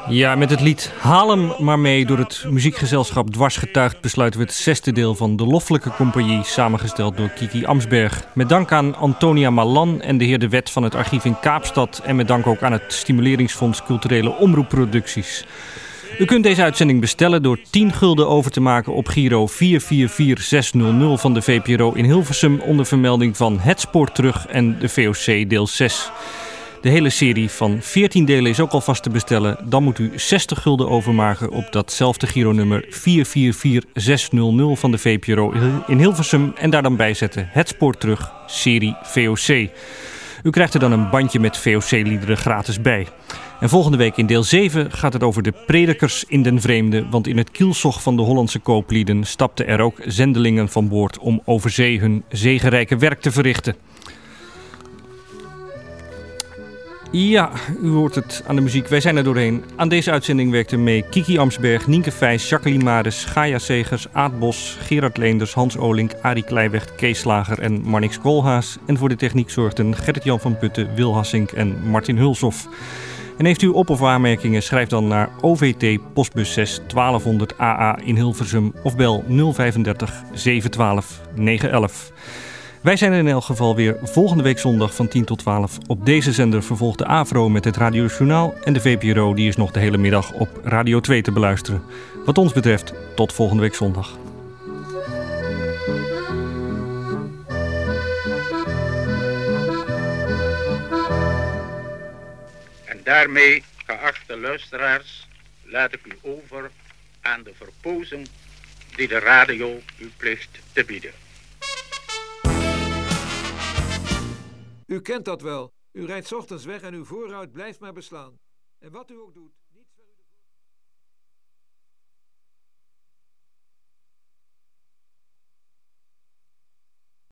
Ja, 0.09 0.35
met 0.35 0.49
het 0.49 0.61
lied 0.61 0.93
Haal 0.99 1.29
hem 1.29 1.51
maar 1.59 1.79
mee 1.79 2.05
door 2.05 2.17
het 2.17 2.45
muziekgezelschap 2.49 3.29
Dwarsgetuigd 3.29 4.01
besluiten 4.01 4.39
we 4.39 4.45
het 4.45 4.55
zesde 4.55 4.91
deel 4.91 5.15
van 5.15 5.35
de 5.35 5.45
Loffelijke 5.45 5.91
Compagnie, 5.91 6.43
samengesteld 6.43 7.17
door 7.17 7.29
Kiki 7.29 7.65
Amsberg. 7.65 8.27
Met 8.33 8.49
dank 8.49 8.71
aan 8.71 8.95
Antonia 8.95 9.49
Malan 9.49 10.01
en 10.01 10.17
de 10.17 10.25
heer 10.25 10.39
De 10.39 10.49
Wet 10.49 10.69
van 10.69 10.83
het 10.83 10.95
archief 10.95 11.25
in 11.25 11.39
Kaapstad 11.39 12.01
en 12.03 12.15
met 12.15 12.27
dank 12.27 12.47
ook 12.47 12.61
aan 12.61 12.71
het 12.71 12.93
Stimuleringsfonds 12.93 13.83
Culturele 13.83 14.29
Omroepproducties. 14.29 15.45
U 16.19 16.25
kunt 16.25 16.43
deze 16.43 16.63
uitzending 16.63 17.01
bestellen 17.01 17.43
door 17.43 17.59
10 17.69 17.91
gulden 17.93 18.27
over 18.27 18.51
te 18.51 18.61
maken 18.61 18.93
op 18.93 19.07
Giro 19.07 19.47
444600 19.47 21.21
van 21.21 21.33
de 21.33 21.41
VPRO 21.41 21.91
in 21.91 22.05
Hilversum 22.05 22.59
onder 22.59 22.85
vermelding 22.85 23.37
van 23.37 23.59
Het 23.59 23.79
Spoor 23.79 24.11
Terug 24.11 24.47
en 24.47 24.79
de 24.79 24.89
VOC 24.89 25.49
deel 25.49 25.67
6. 25.67 26.11
De 26.81 26.89
hele 26.89 27.09
serie 27.09 27.49
van 27.49 27.77
14 27.81 28.25
delen 28.25 28.51
is 28.51 28.59
ook 28.59 28.71
alvast 28.71 29.03
te 29.03 29.09
bestellen. 29.09 29.57
Dan 29.63 29.83
moet 29.83 29.99
u 29.99 30.11
60 30.15 30.61
gulden 30.61 30.89
overmaken 30.89 31.49
op 31.51 31.71
datzelfde 31.71 32.27
Giro-nummer 32.27 32.85
444600 32.89 34.79
van 34.79 34.91
de 34.91 34.97
VPRO 34.97 35.53
in 35.87 35.97
Hilversum 35.97 36.53
en 36.57 36.69
daar 36.69 36.83
dan 36.83 36.95
bijzetten 36.95 37.47
Het 37.51 37.67
Spoor 37.67 37.97
Terug, 37.97 38.31
serie 38.45 38.95
VOC. 39.03 39.69
U 40.43 40.49
krijgt 40.49 40.73
er 40.73 40.79
dan 40.79 40.91
een 40.91 41.09
bandje 41.09 41.39
met 41.39 41.57
VOC-liederen 41.57 42.37
gratis 42.37 42.81
bij. 42.81 43.07
En 43.59 43.69
volgende 43.69 43.97
week 43.97 44.17
in 44.17 44.25
deel 44.25 44.43
7 44.43 44.91
gaat 44.91 45.13
het 45.13 45.23
over 45.23 45.43
de 45.43 45.53
predikers 45.65 46.23
in 46.27 46.43
den 46.43 46.61
vreemde. 46.61 47.05
Want 47.09 47.27
in 47.27 47.37
het 47.37 47.51
kielzog 47.51 48.01
van 48.01 48.15
de 48.15 48.21
Hollandse 48.21 48.59
kooplieden 48.59 49.23
stapten 49.23 49.67
er 49.67 49.79
ook 49.79 49.97
zendelingen 50.05 50.69
van 50.69 50.87
boord 50.87 51.19
om 51.19 51.41
over 51.45 51.69
zee 51.69 51.99
hun 51.99 52.23
zegenrijke 52.29 52.97
werk 52.97 53.21
te 53.21 53.31
verrichten. 53.31 53.75
Ja, 57.11 57.51
u 57.81 57.89
hoort 57.89 58.15
het 58.15 58.43
aan 58.47 58.55
de 58.55 58.61
muziek. 58.61 58.87
Wij 58.87 58.99
zijn 58.99 59.17
er 59.17 59.23
doorheen. 59.23 59.63
Aan 59.75 59.89
deze 59.89 60.11
uitzending 60.11 60.51
werkten 60.51 60.83
mee 60.83 61.05
Kiki 61.09 61.37
Amsberg, 61.37 61.87
Nienke 61.87 62.11
Vijs, 62.11 62.49
Jacqueline 62.49 62.83
Maris, 62.83 63.25
Gaia 63.25 63.59
Segers, 63.59 64.07
Aad 64.11 64.39
Bos, 64.39 64.77
Gerard 64.79 65.17
Leenders, 65.17 65.53
Hans 65.53 65.77
Olink, 65.77 66.11
Arie 66.21 66.43
Kleiweg, 66.43 66.95
Kees 66.95 67.19
Slager 67.19 67.59
en 67.59 67.81
Marnix 67.81 68.19
Koolhaas. 68.19 68.77
En 68.85 68.97
voor 68.97 69.09
de 69.09 69.15
techniek 69.15 69.49
zorgden 69.49 69.95
Gerrit-Jan 69.95 70.39
van 70.39 70.57
Putten, 70.57 70.95
Wil 70.95 71.13
Hassink 71.13 71.51
en 71.51 71.75
Martin 71.89 72.17
Hulshoff. 72.17 72.67
En 73.37 73.45
heeft 73.45 73.61
u 73.61 73.67
op- 73.67 73.89
of 73.89 74.03
aanmerkingen, 74.03 74.63
schrijf 74.63 74.89
dan 74.89 75.07
naar 75.07 75.29
OVT 75.41 75.99
Postbus 76.13 76.53
6 76.53 76.81
1200 76.87 77.59
AA 77.59 77.97
in 78.03 78.15
Hilversum 78.15 78.73
of 78.83 78.95
bel 78.95 79.23
035 79.27 80.23
712 80.33 81.21
911. 81.35 82.11
Wij 82.81 82.95
zijn 82.95 83.13
in 83.13 83.27
elk 83.27 83.43
geval 83.43 83.75
weer 83.75 83.97
volgende 84.03 84.43
week 84.43 84.59
zondag 84.59 84.95
van 84.95 85.07
10 85.07 85.25
tot 85.25 85.39
12. 85.39 85.77
Op 85.87 86.05
deze 86.05 86.31
zender 86.31 86.63
vervolgt 86.63 86.97
de 86.97 87.05
AVRO 87.05 87.49
met 87.49 87.65
het 87.65 87.77
Radiojournaal 87.77 88.53
en 88.63 88.73
de 88.73 88.81
VPRO 88.81 89.33
die 89.33 89.47
is 89.47 89.55
nog 89.55 89.71
de 89.71 89.79
hele 89.79 89.97
middag 89.97 90.33
op 90.33 90.49
Radio 90.63 90.99
2 90.99 91.21
te 91.21 91.31
beluisteren. 91.31 91.81
Wat 92.25 92.37
ons 92.37 92.53
betreft, 92.53 92.93
tot 93.15 93.33
volgende 93.33 93.61
week 93.61 93.75
zondag. 93.75 94.24
Daarmee, 103.05 103.63
geachte 103.85 104.37
luisteraars, 104.37 105.27
laat 105.63 105.93
ik 105.93 106.05
u 106.05 106.17
over 106.21 106.71
aan 107.21 107.43
de 107.43 107.53
verpozing 107.53 108.27
die 108.95 109.07
de 109.07 109.19
radio 109.19 109.81
u 109.99 110.11
plicht 110.17 110.59
te 110.73 110.85
bieden. 110.85 111.13
U 114.85 115.01
kent 115.01 115.25
dat 115.25 115.41
wel. 115.41 115.73
U 115.91 116.05
rijdt 116.05 116.33
ochtends 116.33 116.65
weg 116.65 116.81
en 116.81 116.93
uw 116.93 117.05
voorruit 117.05 117.51
blijft 117.51 117.79
maar 117.79 117.93
beslaan. 117.93 118.39
En 118.79 118.91
wat 118.91 119.11
u 119.11 119.15
ook 119.15 119.33
doet. 119.33 119.53